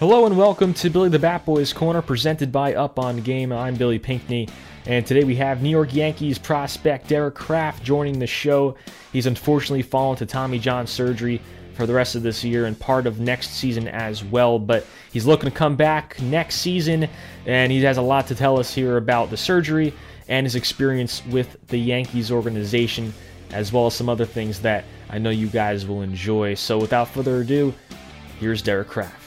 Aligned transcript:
Hello 0.00 0.24
and 0.24 0.34
welcome 0.34 0.72
to 0.72 0.88
Billy 0.88 1.10
the 1.10 1.18
Bat 1.18 1.44
Boys 1.44 1.74
Corner, 1.74 2.00
presented 2.00 2.50
by 2.50 2.72
Up 2.74 2.98
on 2.98 3.20
Game. 3.20 3.52
I'm 3.52 3.74
Billy 3.74 3.98
Pinckney, 3.98 4.48
and 4.86 5.04
today 5.04 5.24
we 5.24 5.34
have 5.34 5.62
New 5.62 5.68
York 5.68 5.94
Yankees 5.94 6.38
prospect 6.38 7.08
Derek 7.08 7.34
Craft 7.34 7.82
joining 7.82 8.18
the 8.18 8.26
show. 8.26 8.76
He's 9.12 9.26
unfortunately 9.26 9.82
fallen 9.82 10.16
to 10.16 10.24
Tommy 10.24 10.58
John 10.58 10.86
surgery 10.86 11.42
for 11.74 11.84
the 11.84 11.92
rest 11.92 12.14
of 12.14 12.22
this 12.22 12.42
year 12.42 12.64
and 12.64 12.80
part 12.80 13.06
of 13.06 13.20
next 13.20 13.50
season 13.50 13.88
as 13.88 14.24
well, 14.24 14.58
but 14.58 14.86
he's 15.12 15.26
looking 15.26 15.50
to 15.50 15.54
come 15.54 15.76
back 15.76 16.18
next 16.22 16.62
season, 16.62 17.06
and 17.44 17.70
he 17.70 17.82
has 17.82 17.98
a 17.98 18.02
lot 18.02 18.26
to 18.28 18.34
tell 18.34 18.58
us 18.58 18.72
here 18.72 18.96
about 18.96 19.28
the 19.28 19.36
surgery 19.36 19.92
and 20.28 20.46
his 20.46 20.54
experience 20.54 21.22
with 21.26 21.58
the 21.66 21.76
Yankees 21.76 22.32
organization, 22.32 23.12
as 23.50 23.70
well 23.70 23.88
as 23.88 23.96
some 23.96 24.08
other 24.08 24.24
things 24.24 24.60
that 24.60 24.86
I 25.10 25.18
know 25.18 25.28
you 25.28 25.48
guys 25.48 25.86
will 25.86 26.00
enjoy. 26.00 26.54
So 26.54 26.78
without 26.78 27.08
further 27.08 27.42
ado, 27.42 27.74
here's 28.38 28.62
Derek 28.62 28.88
Craft. 28.88 29.19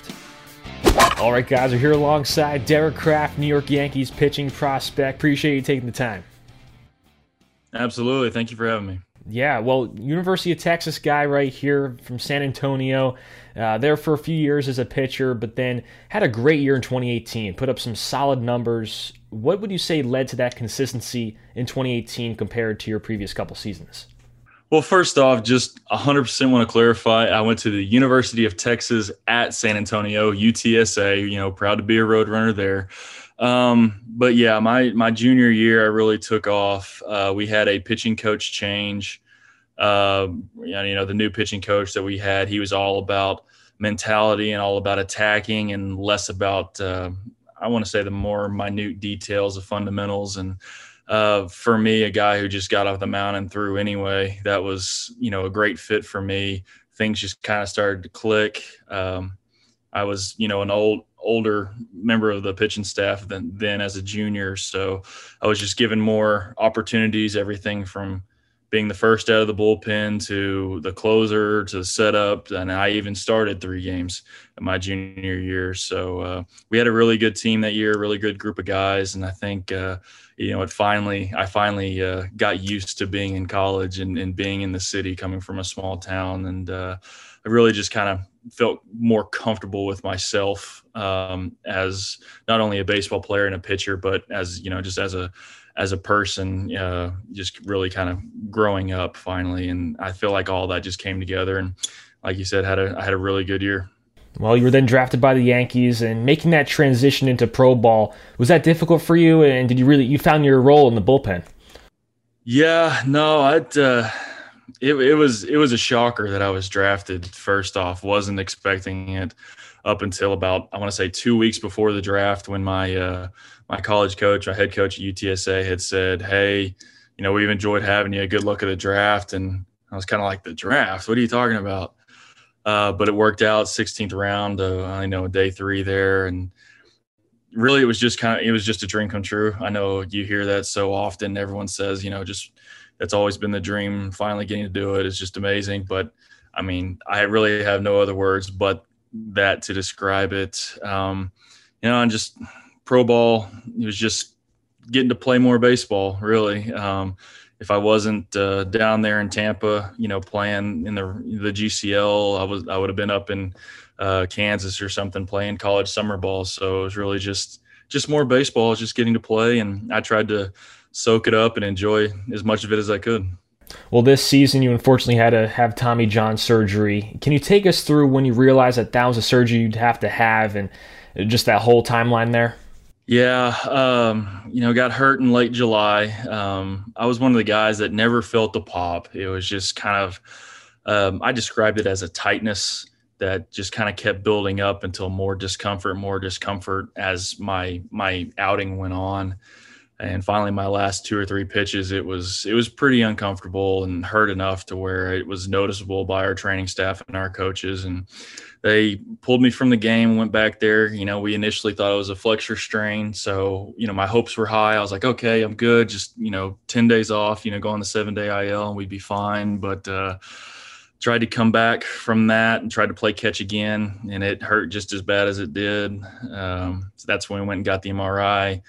All 1.23 1.31
right, 1.31 1.47
guys, 1.47 1.71
we're 1.71 1.77
here 1.77 1.93
alongside 1.93 2.66
Derek 2.66 2.95
Craft, 2.95 3.38
New 3.38 3.47
York 3.47 3.69
Yankees 3.69 4.11
pitching 4.11 4.49
prospect. 4.49 5.19
Appreciate 5.19 5.55
you 5.55 5.61
taking 5.61 5.85
the 5.85 5.93
time. 5.93 6.21
Absolutely. 7.73 8.29
Thank 8.29 8.52
you 8.52 8.57
for 8.57 8.67
having 8.67 8.88
me. 8.88 9.00
Yeah, 9.25 9.59
well, 9.59 9.89
University 9.95 10.51
of 10.51 10.57
Texas 10.57 11.00
guy 11.00 11.25
right 11.25 11.51
here 11.51 11.95
from 12.03 12.19
San 12.19 12.41
Antonio. 12.41 13.16
Uh, 13.56 13.78
there 13.78 13.95
for 13.95 14.13
a 14.13 14.17
few 14.17 14.35
years 14.35 14.67
as 14.67 14.79
a 14.79 14.85
pitcher, 14.85 15.34
but 15.34 15.56
then 15.56 15.84
had 16.09 16.23
a 16.23 16.28
great 16.28 16.59
year 16.59 16.75
in 16.75 16.81
2018. 16.81 17.53
Put 17.53 17.69
up 17.69 17.79
some 17.79 17.95
solid 17.95 18.41
numbers. 18.41 19.13
What 19.29 19.61
would 19.61 19.72
you 19.72 19.78
say 19.78 20.01
led 20.01 20.28
to 20.28 20.35
that 20.35 20.57
consistency 20.57 21.38
in 21.55 21.66
2018 21.66 22.35
compared 22.35 22.81
to 22.81 22.91
your 22.91 23.00
previous 23.00 23.34
couple 23.34 23.55
seasons? 23.55 24.07
Well, 24.73 24.81
first 24.81 25.19
off, 25.19 25.44
just 25.44 25.85
100% 25.89 26.50
want 26.50 26.67
to 26.67 26.72
clarify. 26.72 27.28
I 27.28 27.41
went 27.41 27.59
to 27.59 27.69
the 27.69 27.85
University 27.85 28.44
of 28.45 28.57
Texas 28.57 29.11
at 29.28 29.53
San 29.53 29.78
Antonio, 29.78 30.31
UTSA. 30.31 31.29
You 31.29 31.38
know, 31.38 31.51
proud 31.51 31.75
to 31.75 31.84
be 31.84 32.00
a 32.00 32.01
Roadrunner 32.01 32.56
there. 32.56 32.88
Um, 33.38 34.01
but 34.07 34.34
yeah, 34.34 34.59
my 34.59 34.89
my 34.94 35.11
junior 35.11 35.51
year, 35.51 35.84
I 35.84 35.89
really 35.89 36.17
took 36.17 36.47
off. 36.47 37.03
Uh, 37.07 37.31
we 37.35 37.45
had 37.45 37.67
a 37.67 37.81
pitching 37.81 38.16
coach 38.16 38.51
change. 38.51 39.22
Uh, 39.78 40.29
you 40.59 40.95
know, 40.95 41.05
the 41.05 41.13
new 41.13 41.29
pitching 41.29 41.61
coach 41.61 41.94
that 41.94 42.01
we 42.01 42.17
had, 42.17 42.47
he 42.47 42.59
was 42.59 42.73
all 42.73 42.97
about 42.97 43.45
mentality 43.78 44.53
and 44.53 44.61
all 44.63 44.78
about 44.78 44.97
attacking, 44.97 45.72
and 45.73 46.00
less 46.00 46.29
about 46.29 46.81
uh, 46.81 47.11
I 47.61 47.67
want 47.67 47.85
to 47.85 47.91
say 47.91 48.01
the 48.01 48.09
more 48.09 48.50
minute 48.50 49.00
details 49.00 49.55
of 49.55 49.66
fundamentals 49.66 50.38
and 50.38 50.55
uh, 51.08 51.47
for 51.47 51.78
me, 51.78 52.03
a 52.03 52.09
guy 52.09 52.40
who 52.40 52.47
just 52.47 52.69
got 52.69 52.88
off 52.88 53.00
the 53.00 53.08
mound 53.08 53.38
and 53.38 53.52
threw 53.52 53.78
anyway, 53.78 54.40
that 54.44 54.64
was, 54.64 55.14
you 55.19 55.31
know, 55.31 55.46
a 55.46 55.50
great 55.50 55.78
fit 55.80 56.06
for 56.06 56.22
me. 56.22 56.64
Things 56.96 57.19
just 57.19 57.41
kind 57.44 57.62
of 57.62 57.69
started 57.69 58.03
to 58.03 58.09
click. 58.09 58.64
Um, 58.88 59.38
I 59.91 60.03
was, 60.03 60.36
you 60.38 60.47
know, 60.47 60.62
an 60.62 60.72
old, 60.72 61.02
older 61.19 61.74
member 61.94 62.31
of 62.31 62.44
the 62.44 62.53
pitching 62.53 62.84
staff 62.84 63.28
than 63.28 63.52
then 63.53 63.81
as 63.81 63.96
a 63.96 64.02
junior. 64.02 64.56
So 64.56 65.03
I 65.41 65.47
was 65.47 65.59
just 65.59 65.78
given 65.78 66.00
more 66.00 66.53
opportunities, 66.58 67.35
everything 67.35 67.85
from 67.85 68.24
being 68.73 68.88
the 68.88 68.94
first 68.95 69.29
out 69.29 69.39
of 69.39 69.45
the 69.45 69.53
bullpen 69.53 70.19
to 70.25 70.79
the 70.79 70.91
closer 70.91 71.63
to 71.63 71.78
the 71.78 71.85
setup. 71.85 72.50
And 72.50 72.72
I 72.72 72.89
even 72.89 73.13
started 73.13 73.61
three 73.61 73.84
games 73.84 74.23
in 74.57 74.63
my 74.63 74.79
junior 74.79 75.38
year. 75.38 75.75
So 75.75 76.22
uh, 76.22 76.44
we 76.72 76.79
had 76.79 76.88
a 76.88 76.91
really 76.91 77.19
good 77.19 77.35
team 77.35 77.61
that 77.61 77.75
year, 77.75 77.95
really 78.00 78.17
good 78.17 78.39
group 78.39 78.57
of 78.57 78.66
guys. 78.66 79.13
And 79.13 79.23
I 79.23 79.29
think, 79.29 79.72
uh, 79.72 79.97
you 80.38 80.53
know, 80.53 80.63
it 80.63 80.72
finally, 80.72 81.31
I 81.38 81.45
finally 81.45 82.01
uh, 82.01 82.23
got 82.35 82.61
used 82.63 82.97
to 82.97 83.06
being 83.06 83.35
in 83.35 83.45
college 83.45 84.00
and, 84.00 84.17
and, 84.17 84.35
being 84.35 84.61
in 84.61 84.72
the 84.72 84.79
city, 84.79 85.16
coming 85.16 85.40
from 85.40 85.59
a 85.59 85.63
small 85.63 85.97
town, 85.97 86.47
and 86.47 86.67
uh, 86.72 86.97
I 87.45 87.50
really 87.50 87.73
just 87.73 87.91
kind 87.91 88.09
of 88.09 88.53
felt 88.53 88.79
more 88.91 89.23
comfortable 89.28 89.85
with 89.85 90.03
myself 90.03 90.84
um, 90.95 91.55
as 91.63 92.17
not 92.47 92.59
only 92.59 92.79
a 92.79 92.85
baseball 92.85 93.22
player 93.22 93.45
and 93.45 93.53
a 93.53 93.59
pitcher, 93.59 93.97
but 93.97 94.23
as 94.31 94.61
you 94.61 94.72
know, 94.72 94.81
just 94.81 94.97
as 94.97 95.13
a 95.13 95.31
as 95.75 95.91
a 95.91 95.97
person, 95.97 96.75
uh, 96.75 97.11
just 97.31 97.59
really 97.66 97.89
kind 97.89 98.09
of 98.09 98.19
growing 98.51 98.91
up 98.91 99.17
finally, 99.17 99.69
and 99.69 99.95
I 100.00 100.11
feel 100.11 100.31
like 100.31 100.50
all 100.50 100.67
that 100.67 100.84
just 100.84 101.00
came 101.00 101.19
together, 101.19 101.57
and 101.57 101.73
like 102.23 102.38
you 102.38 102.45
said, 102.45 102.66
had 102.66 102.79
a 102.79 102.95
I 102.97 103.03
had 103.03 103.13
a 103.13 103.17
really 103.17 103.44
good 103.44 103.61
year. 103.61 103.89
Well, 104.39 104.57
you 104.57 104.63
were 104.63 104.72
then 104.72 104.85
drafted 104.85 105.22
by 105.22 105.34
the 105.34 105.41
Yankees, 105.41 106.01
and 106.01 106.25
making 106.25 106.51
that 106.51 106.67
transition 106.67 107.28
into 107.28 107.47
pro 107.47 107.75
ball 107.75 108.16
was 108.38 108.47
that 108.47 108.63
difficult 108.63 109.01
for 109.01 109.16
you? 109.16 109.44
And 109.44 109.67
did 109.67 109.79
you 109.79 109.85
really 109.85 110.06
you 110.06 110.17
found 110.17 110.45
your 110.45 110.61
role 110.61 110.88
in 110.88 110.95
the 110.95 111.01
bullpen? 111.01 111.44
Yeah, 112.44 113.01
no, 113.07 113.41
I 113.41 113.57
uh, 113.79 114.09
it 114.81 114.95
it 114.95 115.16
was 115.16 115.44
it 115.44 115.57
was 115.57 115.72
a 115.72 115.78
shocker 115.78 116.29
that 116.29 116.41
I 116.41 116.50
was 116.50 116.69
drafted. 116.69 117.25
First 117.25 117.78
off, 117.78 118.03
wasn't 118.03 118.40
expecting 118.40 119.09
it 119.09 119.34
up 119.85 120.01
until 120.01 120.33
about 120.33 120.69
I 120.71 120.77
want 120.77 120.89
to 120.89 120.95
say 120.95 121.09
two 121.09 121.38
weeks 121.38 121.59
before 121.59 121.91
the 121.91 122.01
draft 122.01 122.47
when 122.47 122.63
my 122.63 122.95
uh, 122.95 123.27
my 123.69 123.79
college 123.81 124.17
coach, 124.17 124.47
my 124.47 124.53
head 124.53 124.71
coach 124.71 124.97
at 124.97 125.03
UTSA, 125.03 125.66
had 125.66 125.81
said, 125.81 126.21
"Hey, 126.21 126.75
you 127.17 127.23
know, 127.23 127.33
we've 127.33 127.49
enjoyed 127.49 127.83
having 127.83 128.13
you. 128.13 128.22
A 128.22 128.27
good 128.27 128.43
luck 128.43 128.63
at 128.63 128.67
the 128.67 128.75
draft." 128.75 129.33
And 129.33 129.66
I 129.91 129.95
was 129.95 130.05
kind 130.05 130.22
of 130.22 130.25
like, 130.25 130.43
"The 130.43 130.53
draft? 130.53 131.07
What 131.07 131.17
are 131.17 131.22
you 131.22 131.27
talking 131.27 131.57
about?" 131.57 131.95
Uh, 132.66 132.93
but 132.93 133.09
it 133.09 133.13
worked 133.13 133.41
out 133.41 133.66
16th 133.66 134.13
round 134.13 134.61
uh, 134.61 134.85
i 134.85 135.05
know 135.05 135.27
day 135.27 135.51
three 135.51 135.83
there 135.83 136.27
and 136.27 136.49
really 137.52 137.81
it 137.81 137.85
was 137.85 137.99
just 137.99 138.17
kind 138.17 138.40
of 138.40 138.47
it 138.47 138.52
was 138.52 138.66
just 138.66 138.84
a 138.84 138.87
dream 138.87 139.09
come 139.09 139.22
true 139.22 139.53
i 139.59 139.69
know 139.69 139.99
you 139.99 140.23
hear 140.23 140.46
that 140.46 140.66
so 140.66 140.93
often 140.93 141.35
everyone 141.35 141.67
says 141.67 142.05
you 142.05 142.09
know 142.09 142.23
just 142.23 142.53
that's 142.99 143.13
always 143.13 143.37
been 143.37 143.52
the 143.52 143.59
dream 143.59 144.09
finally 144.11 144.46
getting 144.46 144.63
to 144.63 144.69
do 144.69 144.96
it 144.96 145.05
is 145.05 145.19
just 145.19 145.35
amazing 145.35 145.84
but 145.84 146.13
i 146.53 146.61
mean 146.61 146.97
i 147.05 147.19
really 147.23 147.61
have 147.61 147.81
no 147.81 147.99
other 147.99 148.16
words 148.16 148.49
but 148.49 148.85
that 149.13 149.61
to 149.61 149.73
describe 149.73 150.33
it 150.33 150.77
um, 150.83 151.31
you 151.81 151.89
know 151.89 152.01
and 152.01 152.11
just 152.11 152.37
pro 152.85 153.03
ball 153.03 153.47
it 153.79 153.85
was 153.85 153.97
just 153.97 154.35
getting 154.91 155.09
to 155.09 155.15
play 155.15 155.37
more 155.37 155.59
baseball 155.59 156.17
really 156.21 156.73
um, 156.73 157.15
if 157.63 157.71
I 157.71 157.77
wasn't 157.77 158.35
uh, 158.35 158.65
down 158.65 159.01
there 159.01 159.21
in 159.21 159.29
Tampa, 159.29 159.93
you 159.97 160.09
know, 160.09 160.19
playing 160.19 160.85
in 160.85 160.95
the 160.95 161.05
the 161.41 161.53
GCL, 161.53 162.37
I 162.37 162.43
was 162.43 162.67
I 162.67 162.77
would 162.77 162.89
have 162.89 162.97
been 162.97 163.09
up 163.09 163.29
in 163.29 163.53
uh, 163.99 164.25
Kansas 164.29 164.81
or 164.81 164.89
something 164.89 165.25
playing 165.25 165.57
college 165.57 165.87
summer 165.87 166.17
ball. 166.17 166.43
So 166.43 166.81
it 166.81 166.83
was 166.83 166.97
really 166.97 167.19
just 167.19 167.61
just 167.87 168.09
more 168.09 168.25
baseball, 168.25 168.75
just 168.75 168.95
getting 168.95 169.13
to 169.13 169.19
play, 169.21 169.59
and 169.59 169.93
I 169.93 170.01
tried 170.01 170.27
to 170.27 170.51
soak 170.91 171.25
it 171.27 171.33
up 171.33 171.55
and 171.55 171.63
enjoy 171.63 172.09
as 172.33 172.43
much 172.43 172.65
of 172.65 172.73
it 172.73 172.79
as 172.79 172.89
I 172.89 172.97
could. 172.97 173.31
Well, 173.91 174.01
this 174.01 174.23
season 174.23 174.61
you 174.61 174.71
unfortunately 174.71 175.15
had 175.15 175.31
to 175.31 175.47
have 175.47 175.75
Tommy 175.75 176.05
John 176.05 176.37
surgery. 176.37 177.17
Can 177.21 177.33
you 177.33 177.39
take 177.39 177.65
us 177.65 177.83
through 177.83 178.07
when 178.07 178.25
you 178.25 178.33
realized 178.33 178.77
that 178.77 178.91
that 178.93 179.05
was 179.05 179.17
a 179.17 179.21
surgery 179.21 179.59
you'd 179.59 179.75
have 179.75 179.99
to 179.99 180.09
have 180.09 180.55
and 180.55 180.69
just 181.27 181.45
that 181.45 181.61
whole 181.61 181.83
timeline 181.83 182.31
there? 182.31 182.55
Yeah, 183.05 183.47
um, 183.69 184.49
you 184.51 184.61
know, 184.61 184.73
got 184.73 184.91
hurt 184.91 185.19
in 185.19 185.33
late 185.33 185.51
July. 185.51 186.05
Um, 186.05 186.93
I 186.95 187.05
was 187.05 187.19
one 187.19 187.31
of 187.31 187.37
the 187.37 187.43
guys 187.43 187.79
that 187.79 187.91
never 187.91 188.21
felt 188.21 188.53
the 188.53 188.61
pop. 188.61 189.13
It 189.13 189.27
was 189.27 189.47
just 189.47 189.75
kind 189.75 190.03
of, 190.03 190.21
um, 190.85 191.21
I 191.21 191.33
described 191.33 191.79
it 191.79 191.85
as 191.85 192.01
a 192.01 192.07
tightness 192.07 192.85
that 193.17 193.51
just 193.51 193.73
kind 193.73 193.89
of 193.89 193.95
kept 193.97 194.23
building 194.23 194.61
up 194.61 194.83
until 194.83 195.09
more 195.09 195.35
discomfort, 195.35 195.97
more 195.97 196.19
discomfort 196.19 196.87
as 196.95 197.37
my 197.39 197.81
my 197.91 198.29
outing 198.37 198.77
went 198.77 198.93
on 198.93 199.35
and 200.03 200.23
finally 200.23 200.52
my 200.52 200.67
last 200.67 201.05
two 201.05 201.17
or 201.17 201.26
three 201.26 201.46
pitches 201.46 201.91
it 201.91 202.05
was 202.05 202.46
it 202.46 202.53
was 202.53 202.67
pretty 202.70 203.02
uncomfortable 203.02 203.84
and 203.84 204.05
hurt 204.05 204.29
enough 204.29 204.66
to 204.66 204.76
where 204.76 205.14
it 205.14 205.26
was 205.26 205.47
noticeable 205.47 206.05
by 206.05 206.23
our 206.26 206.35
training 206.35 206.67
staff 206.67 207.02
and 207.08 207.16
our 207.16 207.29
coaches. 207.29 207.85
And 207.85 208.08
they 208.61 208.97
pulled 209.22 209.41
me 209.41 209.50
from 209.50 209.70
the 209.70 209.78
game 209.78 210.17
went 210.17 210.32
back 210.32 210.59
there. 210.59 210.88
You 210.88 211.05
know 211.05 211.20
we 211.20 211.35
initially 211.35 211.73
thought 211.73 211.94
it 211.94 211.97
was 211.97 212.09
a 212.09 212.16
flexor 212.16 212.55
strain. 212.55 213.14
So 213.14 213.73
you 213.78 213.88
know 213.88 213.94
my 213.94 214.08
hopes 214.08 214.38
were 214.38 214.46
high. 214.46 214.76
I 214.76 214.79
was 214.79 214.91
like 214.91 215.05
okay 215.05 215.41
i'm 215.41 215.55
good. 215.55 215.90
Just 215.90 216.17
you 216.17 216.32
know 216.32 216.58
10 216.67 216.88
days 216.88 217.09
off 217.09 217.46
you 217.46 217.52
know 217.52 217.59
go 217.59 217.70
on 217.70 217.79
the 217.79 217.85
seven 217.85 218.14
day 218.14 218.49
il 218.49 218.67
and 218.67 218.76
we'd 218.76 218.90
be 218.90 218.99
fine. 218.99 219.58
But 219.58 219.88
uh 219.88 220.17
tried 220.99 221.20
to 221.20 221.28
come 221.28 221.52
back 221.52 221.84
from 221.84 222.28
that 222.28 222.61
and 222.61 222.72
tried 222.72 222.85
to 222.85 222.94
play 222.94 223.11
catch 223.11 223.41
again 223.41 223.99
and 224.09 224.23
it 224.23 224.41
hurt 224.41 224.67
just 224.67 224.94
as 224.94 225.02
bad 225.02 225.28
as 225.28 225.38
it 225.38 225.53
did. 225.53 226.02
Um, 226.32 226.94
so 226.96 227.06
that's 227.06 227.29
when 227.29 227.41
we 227.41 227.46
went 227.46 227.58
and 227.58 227.66
got 227.66 227.82
the 227.82 227.90
mri 227.90 228.61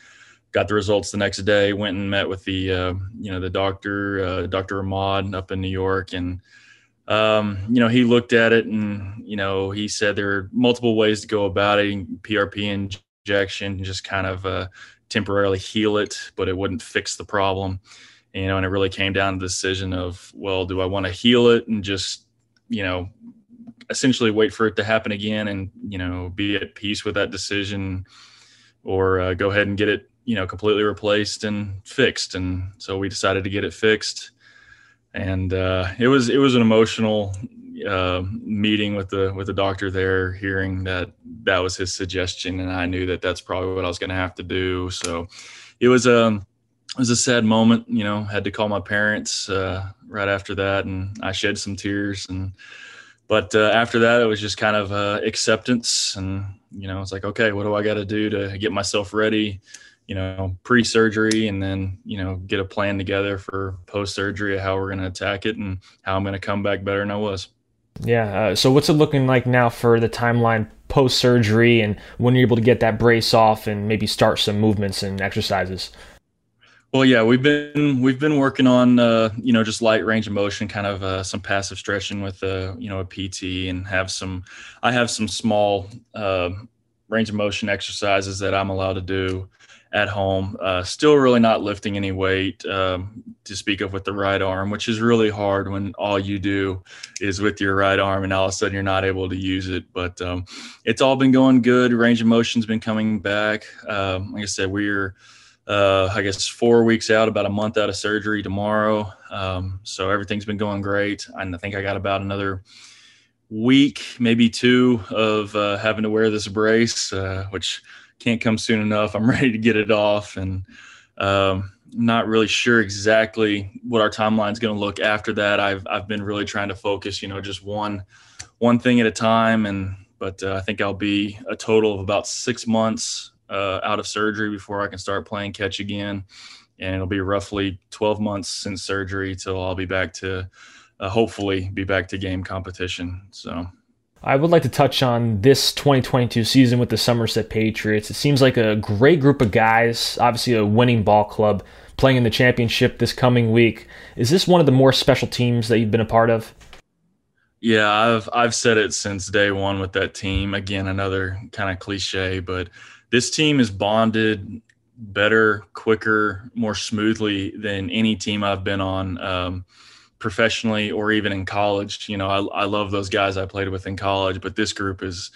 got 0.55 0.69
the 0.69 0.75
results 0.75 1.11
the 1.11 1.19
next 1.19 1.39
day. 1.39 1.73
Went 1.73 1.99
and 1.99 2.09
met 2.09 2.29
with 2.29 2.45
the 2.45 2.73
uh, 2.73 2.95
you 3.21 3.31
know 3.31 3.41
the 3.41 3.51
doctor, 3.51 4.25
uh, 4.25 4.47
Dr. 4.47 4.79
Ahmad 4.79 5.35
up 5.35 5.51
in 5.51 5.61
New 5.61 5.69
York, 5.69 6.15
and 6.15 6.41
um, 7.09 7.59
you 7.69 7.81
know 7.81 7.89
he 7.89 8.05
looked 8.05 8.33
at 8.33 8.55
it 8.55 8.65
and 8.65 9.23
you 9.27 9.37
know 9.37 9.71
he 9.71 9.89
said 9.89 10.17
there 10.17 10.31
are 10.31 10.51
multiple 10.53 10.97
ways 10.97 11.21
to 11.21 11.27
go 11.27 11.45
about 11.45 11.81
it. 11.81 12.23
PRP 12.23 12.91
injection, 13.27 13.83
just 13.83 14.05
kind 14.05 14.27
of 14.27 14.47
uh, 14.47 14.69
temporarily 15.09 15.59
heal 15.59 15.99
it, 15.99 16.19
but 16.37 16.49
it 16.49 16.57
wouldn't 16.57 16.81
fix 16.81 17.17
the 17.17 17.25
problem. 17.25 17.81
You 18.33 18.47
know, 18.47 18.57
and 18.57 18.67
it 18.67 18.71
really 18.71 18.89
came 18.89 19.13
down 19.13 19.35
to 19.35 19.39
the 19.39 19.47
decision 19.47 19.93
of, 19.93 20.33
well, 20.35 20.67
do 20.67 20.81
I 20.81 20.87
want 20.87 21.07
to 21.07 21.13
heal 21.13 21.51
it 21.51 21.69
and 21.69 21.85
just, 21.85 22.27
you 22.69 22.83
know, 22.83 23.09
essentially 23.91 24.33
wait 24.33 24.53
for 24.53 24.67
it 24.67 24.75
to 24.75 24.83
happen 24.83 25.13
again 25.13 25.47
and, 25.47 25.71
you 25.89 25.99
know, 25.99 26.33
be 26.35 26.57
at 26.57 26.75
peace 26.75 27.05
with 27.05 27.15
that 27.15 27.31
decision 27.31 28.05
or 28.83 29.21
uh, 29.21 29.35
go 29.35 29.53
ahead 29.53 29.69
and 29.69 29.79
get 29.79 29.89
it 29.89 30.11
you 30.25 30.35
know 30.35 30.47
completely 30.47 30.83
replaced 30.83 31.45
and 31.45 31.81
fixed. 31.85 32.35
And 32.35 32.73
so 32.79 32.99
we 32.99 33.09
decided 33.09 33.45
to 33.45 33.51
get 33.51 33.65
it 33.65 33.75
fixed. 33.75 34.31
And 35.13 35.53
uh, 35.53 35.89
it 35.99 36.09
was 36.09 36.29
it 36.29 36.39
was 36.39 36.55
an 36.55 36.63
emotional 36.63 37.35
uh, 37.89 38.23
meeting 38.43 38.95
with 38.95 39.11
the 39.11 39.33
with 39.35 39.47
the 39.47 39.53
doctor 39.53 39.91
there 39.91 40.33
hearing 40.33 40.85
that 40.85 41.11
that 41.45 41.59
was 41.59 41.77
his 41.77 41.95
suggestion. 41.95 42.61
And 42.61 42.73
i 42.73 42.87
knew 42.87 43.07
that 43.07 43.23
that's 43.23 43.41
probably 43.41 43.75
what 43.75 43.85
i 43.85 43.89
was 43.89 43.99
going 43.99 44.11
to 44.11 44.17
have 44.17 44.35
to 44.37 44.43
do. 44.43 44.91
So 44.91 45.29
it 45.81 45.89
was 45.89 46.07
a 46.07 46.27
um, 46.27 46.47
it 46.91 46.99
was 46.99 47.11
a 47.11 47.17
sad 47.17 47.45
moment 47.45 47.89
you 47.89 48.05
know 48.05 48.23
had 48.23 48.45
to 48.45 48.51
call 48.51 48.69
my 48.69 48.81
parents 48.81 49.49
uh, 49.49 49.89
right 50.09 50.29
after 50.29 50.55
that. 50.57 50.85
And 50.85 51.17
i 51.23 51.33
shed 51.33 51.59
some 51.59 51.77
tears. 51.77 52.27
And 52.29 52.53
but 53.29 53.55
uh, 53.55 53.71
after 53.75 54.01
that 54.01 54.21
it 54.21 54.27
was 54.27 54.41
just 54.41 54.57
kind 54.57 54.77
of 54.77 54.91
uh, 54.91 55.21
acceptance. 55.25 56.17
And 56.17 56.45
you 56.77 56.89
know 56.89 57.01
it's 57.03 57.13
like 57.13 57.25
okay 57.25 57.53
what 57.53 57.63
do 57.63 57.75
i 57.75 57.83
got 57.83 57.95
to 57.95 58.05
do 58.05 58.29
to 58.31 58.59
get 58.59 58.73
myself 58.73 59.15
ready 59.15 59.61
you 60.07 60.15
know, 60.15 60.57
pre 60.63 60.85
surgery 60.85 61.49
and 61.49 61.63
then, 61.63 61.99
you 62.05 62.23
know, 62.23 62.37
get 62.37 62.61
a 62.61 62.65
plan 62.65 62.99
together 62.99 63.39
for 63.39 63.79
post 63.87 64.15
surgery, 64.15 64.59
how 64.59 64.77
we're 64.77 64.89
going 64.89 64.99
to 64.99 65.07
attack 65.07 65.47
it 65.47 65.57
and 65.57 65.79
how 66.03 66.17
I'm 66.17 66.23
going 66.23 66.35
to 66.35 66.39
come 66.39 66.63
back 66.63 66.85
better 66.85 67.01
than 67.01 67.11
I 67.11 67.17
was. 67.17 67.49
Yeah. 68.01 68.49
Uh, 68.49 68.55
so, 68.55 68.71
what's 68.73 68.89
it 68.89 68.95
looking 68.95 69.27
like 69.27 69.47
now 69.47 69.69
for 69.69 70.01
the 70.01 70.09
timeline 70.09 70.69
post 70.89 71.19
surgery 71.19 71.81
and 71.81 71.99
when 72.19 72.35
you're 72.35 72.47
able 72.47 72.57
to 72.57 72.63
get 72.63 72.81
that 72.81 72.99
brace 72.99 73.33
off 73.33 73.67
and 73.67 73.89
maybe 73.89 74.07
start 74.07 74.39
some 74.39 74.61
movements 74.61 75.03
and 75.03 75.21
exercises? 75.21 75.91
Well, 76.93 77.05
yeah, 77.05 77.25
we've 77.25 77.43
been 77.43 78.03
we've 78.03 78.21
been 78.21 78.37
working 78.37 78.67
on 78.67 79.01
uh, 79.01 79.31
you 79.43 79.53
know 79.53 79.65
just 79.65 79.83
light 79.83 80.05
range 80.05 80.27
of 80.29 80.33
motion, 80.33 80.69
kind 80.69 80.87
of 80.87 81.03
uh, 81.03 81.23
some 81.25 81.41
passive 81.41 81.79
stretching 81.79 82.23
with 82.23 82.43
uh, 82.43 82.75
you 82.79 82.89
know 82.89 83.01
a 83.01 83.05
PT, 83.05 83.69
and 83.69 83.87
have 83.87 84.11
some. 84.13 84.45
I 84.83 84.93
have 84.93 85.11
some 85.11 85.27
small 85.27 85.89
uh, 86.15 86.51
range 87.09 87.31
of 87.31 87.35
motion 87.35 87.69
exercises 87.69 88.39
that 88.39 88.55
I'm 88.55 88.71
allowed 88.71 88.93
to 88.93 89.01
do 89.01 89.49
at 89.95 90.09
home. 90.09 90.57
Uh, 90.61 90.83
still 90.83 91.15
really 91.15 91.39
not 91.39 91.63
lifting 91.63 91.97
any 91.97 92.11
weight 92.11 92.67
um, 92.67 93.23
to 93.45 93.55
speak 93.55 93.81
of 93.81 93.93
with 93.93 94.03
the 94.03 94.13
right 94.13 94.43
arm, 94.43 94.69
which 94.69 94.89
is 94.89 95.01
really 95.01 95.31
hard 95.31 95.71
when 95.71 95.95
all 95.95 96.19
you 96.19 96.37
do 96.41 96.83
is 97.21 97.41
with 97.41 97.61
your 97.61 97.77
right 97.77 98.01
arm 98.01 98.25
and 98.25 98.33
all 98.33 98.47
of 98.47 98.49
a 98.49 98.53
sudden 98.53 98.75
you're 98.75 98.83
not 98.83 99.05
able 99.05 99.29
to 99.29 99.37
use 99.37 99.69
it. 99.69 99.85
But 99.93 100.21
um, 100.21 100.47
it's 100.85 101.01
all 101.01 101.15
been 101.15 101.31
going 101.31 101.63
good. 101.63 101.93
Range 101.93 102.21
of 102.21 102.27
motion's 102.27 102.67
been 102.67 102.81
coming 102.81 103.21
back. 103.21 103.67
Um, 103.89 104.33
like 104.33 104.43
I 104.43 104.47
said, 104.47 104.69
we're, 104.69 105.15
uh, 105.69 106.11
I 106.13 106.23
guess, 106.23 106.49
four 106.49 106.83
weeks 106.83 107.09
out, 107.09 107.29
about 107.29 107.47
a 107.47 107.51
month 107.51 107.79
out 107.79 107.89
of 107.89 107.95
surgery 107.95 108.43
tomorrow. 108.43 109.13
Um, 109.31 109.79
so 109.85 110.11
everything's 110.11 110.45
been 110.45 110.57
going 110.57 110.83
great. 110.83 111.25
And 111.37 111.55
I 111.55 111.59
think 111.59 111.77
I 111.77 111.83
got 111.83 111.97
about 111.97 112.21
another 112.21 112.65
week, 113.49 114.03
maybe 114.19 114.51
two, 114.51 115.05
of 115.11 115.55
uh, 115.55 115.77
having 115.77 116.03
to 116.03 116.11
wear 116.11 116.31
this 116.31 116.49
brace, 116.49 117.13
uh, 117.13 117.47
which– 117.51 117.81
can't 118.19 118.41
come 118.41 118.59
soon 118.59 118.81
enough. 118.81 119.15
I'm 119.15 119.29
ready 119.31 119.53
to 119.53 119.59
get 119.59 119.77
it 119.77 119.91
off, 119.91 120.37
and 120.37 120.65
um, 121.19 121.73
not 121.93 122.27
really 122.27 122.47
sure 122.47 122.81
exactly 122.81 123.71
what 123.87 124.01
our 124.01 124.11
timeline 124.11 124.53
is 124.53 124.59
going 124.59 124.75
to 124.75 124.81
look 124.81 125.01
after 125.01 125.33
that. 125.35 125.61
I've 125.61 125.87
I've 125.89 126.09
been 126.09 126.23
really 126.23 126.45
trying 126.45 126.69
to 126.69 126.75
focus, 126.75 127.23
you 127.23 127.29
know, 127.29 127.41
just 127.41 127.65
one 127.65 128.05
one 128.59 128.79
thing 128.79 129.01
at 129.01 129.07
a 129.07 129.11
time, 129.11 129.67
and 129.67 129.97
but 130.19 130.43
uh, 130.43 130.55
I 130.55 130.61
think 130.61 130.81
I'll 130.81 130.95
be 130.95 131.39
a 131.49 131.57
total 131.57 131.95
of 131.95 132.01
about 132.01 132.27
six 132.27 132.67
months 132.67 133.33
uh, 133.49 133.81
out 133.83 133.99
of 133.99 134.07
surgery 134.07 134.51
before 134.51 134.83
I 134.83 134.89
can 134.89 134.99
start 134.99 135.27
playing 135.27 135.53
catch 135.53 135.81
again, 135.81 136.25
and 136.79 136.95
it'll 136.95 137.07
be 137.07 137.21
roughly 137.21 137.79
12 137.91 138.21
months 138.21 138.49
since 138.49 138.83
surgery 138.83 139.37
till 139.37 139.63
I'll 139.63 139.75
be 139.75 139.87
back 139.87 140.13
to 140.15 140.49
uh, 141.01 141.09
hopefully 141.09 141.71
be 141.73 141.85
back 141.85 142.09
to 142.09 142.19
game 142.19 142.43
competition. 142.43 143.29
So. 143.31 143.67
I 144.27 144.37
would 144.37 144.51
like 144.51 144.63
to 144.63 144.71
touch 144.71 145.03
on 145.03 145.43
this 145.43 145.71
2022 145.75 146.45
season 146.45 146.79
with 146.79 146.89
the 146.89 146.97
Somerset 146.97 147.51
Patriots. 147.51 148.11
It 148.11 148.15
seems 148.15 148.41
like 148.41 148.57
a 148.57 148.75
great 148.75 149.21
group 149.21 149.43
of 149.43 149.51
guys, 149.51 150.17
obviously 150.19 150.55
a 150.55 150.65
winning 150.65 151.03
ball 151.03 151.25
club 151.25 151.63
playing 151.99 152.17
in 152.17 152.25
the 152.25 152.31
championship 152.31 152.99
this 152.99 153.13
coming 153.13 153.53
week. 153.53 153.87
Is 154.17 154.31
this 154.31 154.49
one 154.49 154.61
of 154.61 154.67
the 154.67 154.73
more 154.73 154.95
special 154.95 155.29
teams 155.29 155.69
that 155.69 155.79
you've 155.79 155.91
been 155.91 156.01
a 156.01 156.07
part 156.07 156.31
of? 156.31 156.55
Yeah, 157.61 157.91
I've 157.91 158.29
I've 158.33 158.55
said 158.55 158.79
it 158.79 158.95
since 158.95 159.29
day 159.29 159.51
one 159.51 159.79
with 159.79 159.93
that 159.93 160.15
team. 160.15 160.55
Again, 160.55 160.89
another 160.89 161.39
kind 161.53 161.71
of 161.71 161.79
cliche, 161.79 162.41
but 162.41 162.71
this 163.11 163.31
team 163.31 163.61
is 163.61 163.71
bonded 163.71 164.63
better, 164.97 165.65
quicker, 165.75 166.51
more 166.55 166.75
smoothly 166.75 167.51
than 167.59 167.91
any 167.91 168.17
team 168.17 168.43
I've 168.43 168.65
been 168.65 168.81
on. 168.81 169.19
Um, 169.19 169.65
professionally 170.25 170.91
or 170.91 171.13
even 171.13 171.33
in 171.33 171.45
college. 171.45 172.09
You 172.09 172.17
know, 172.17 172.29
I, 172.29 172.63
I 172.63 172.65
love 172.65 172.91
those 172.91 173.11
guys 173.11 173.37
I 173.37 173.45
played 173.45 173.69
with 173.69 173.87
in 173.87 173.95
college, 173.95 174.41
but 174.41 174.57
this 174.57 174.73
group 174.73 175.03
is 175.03 175.31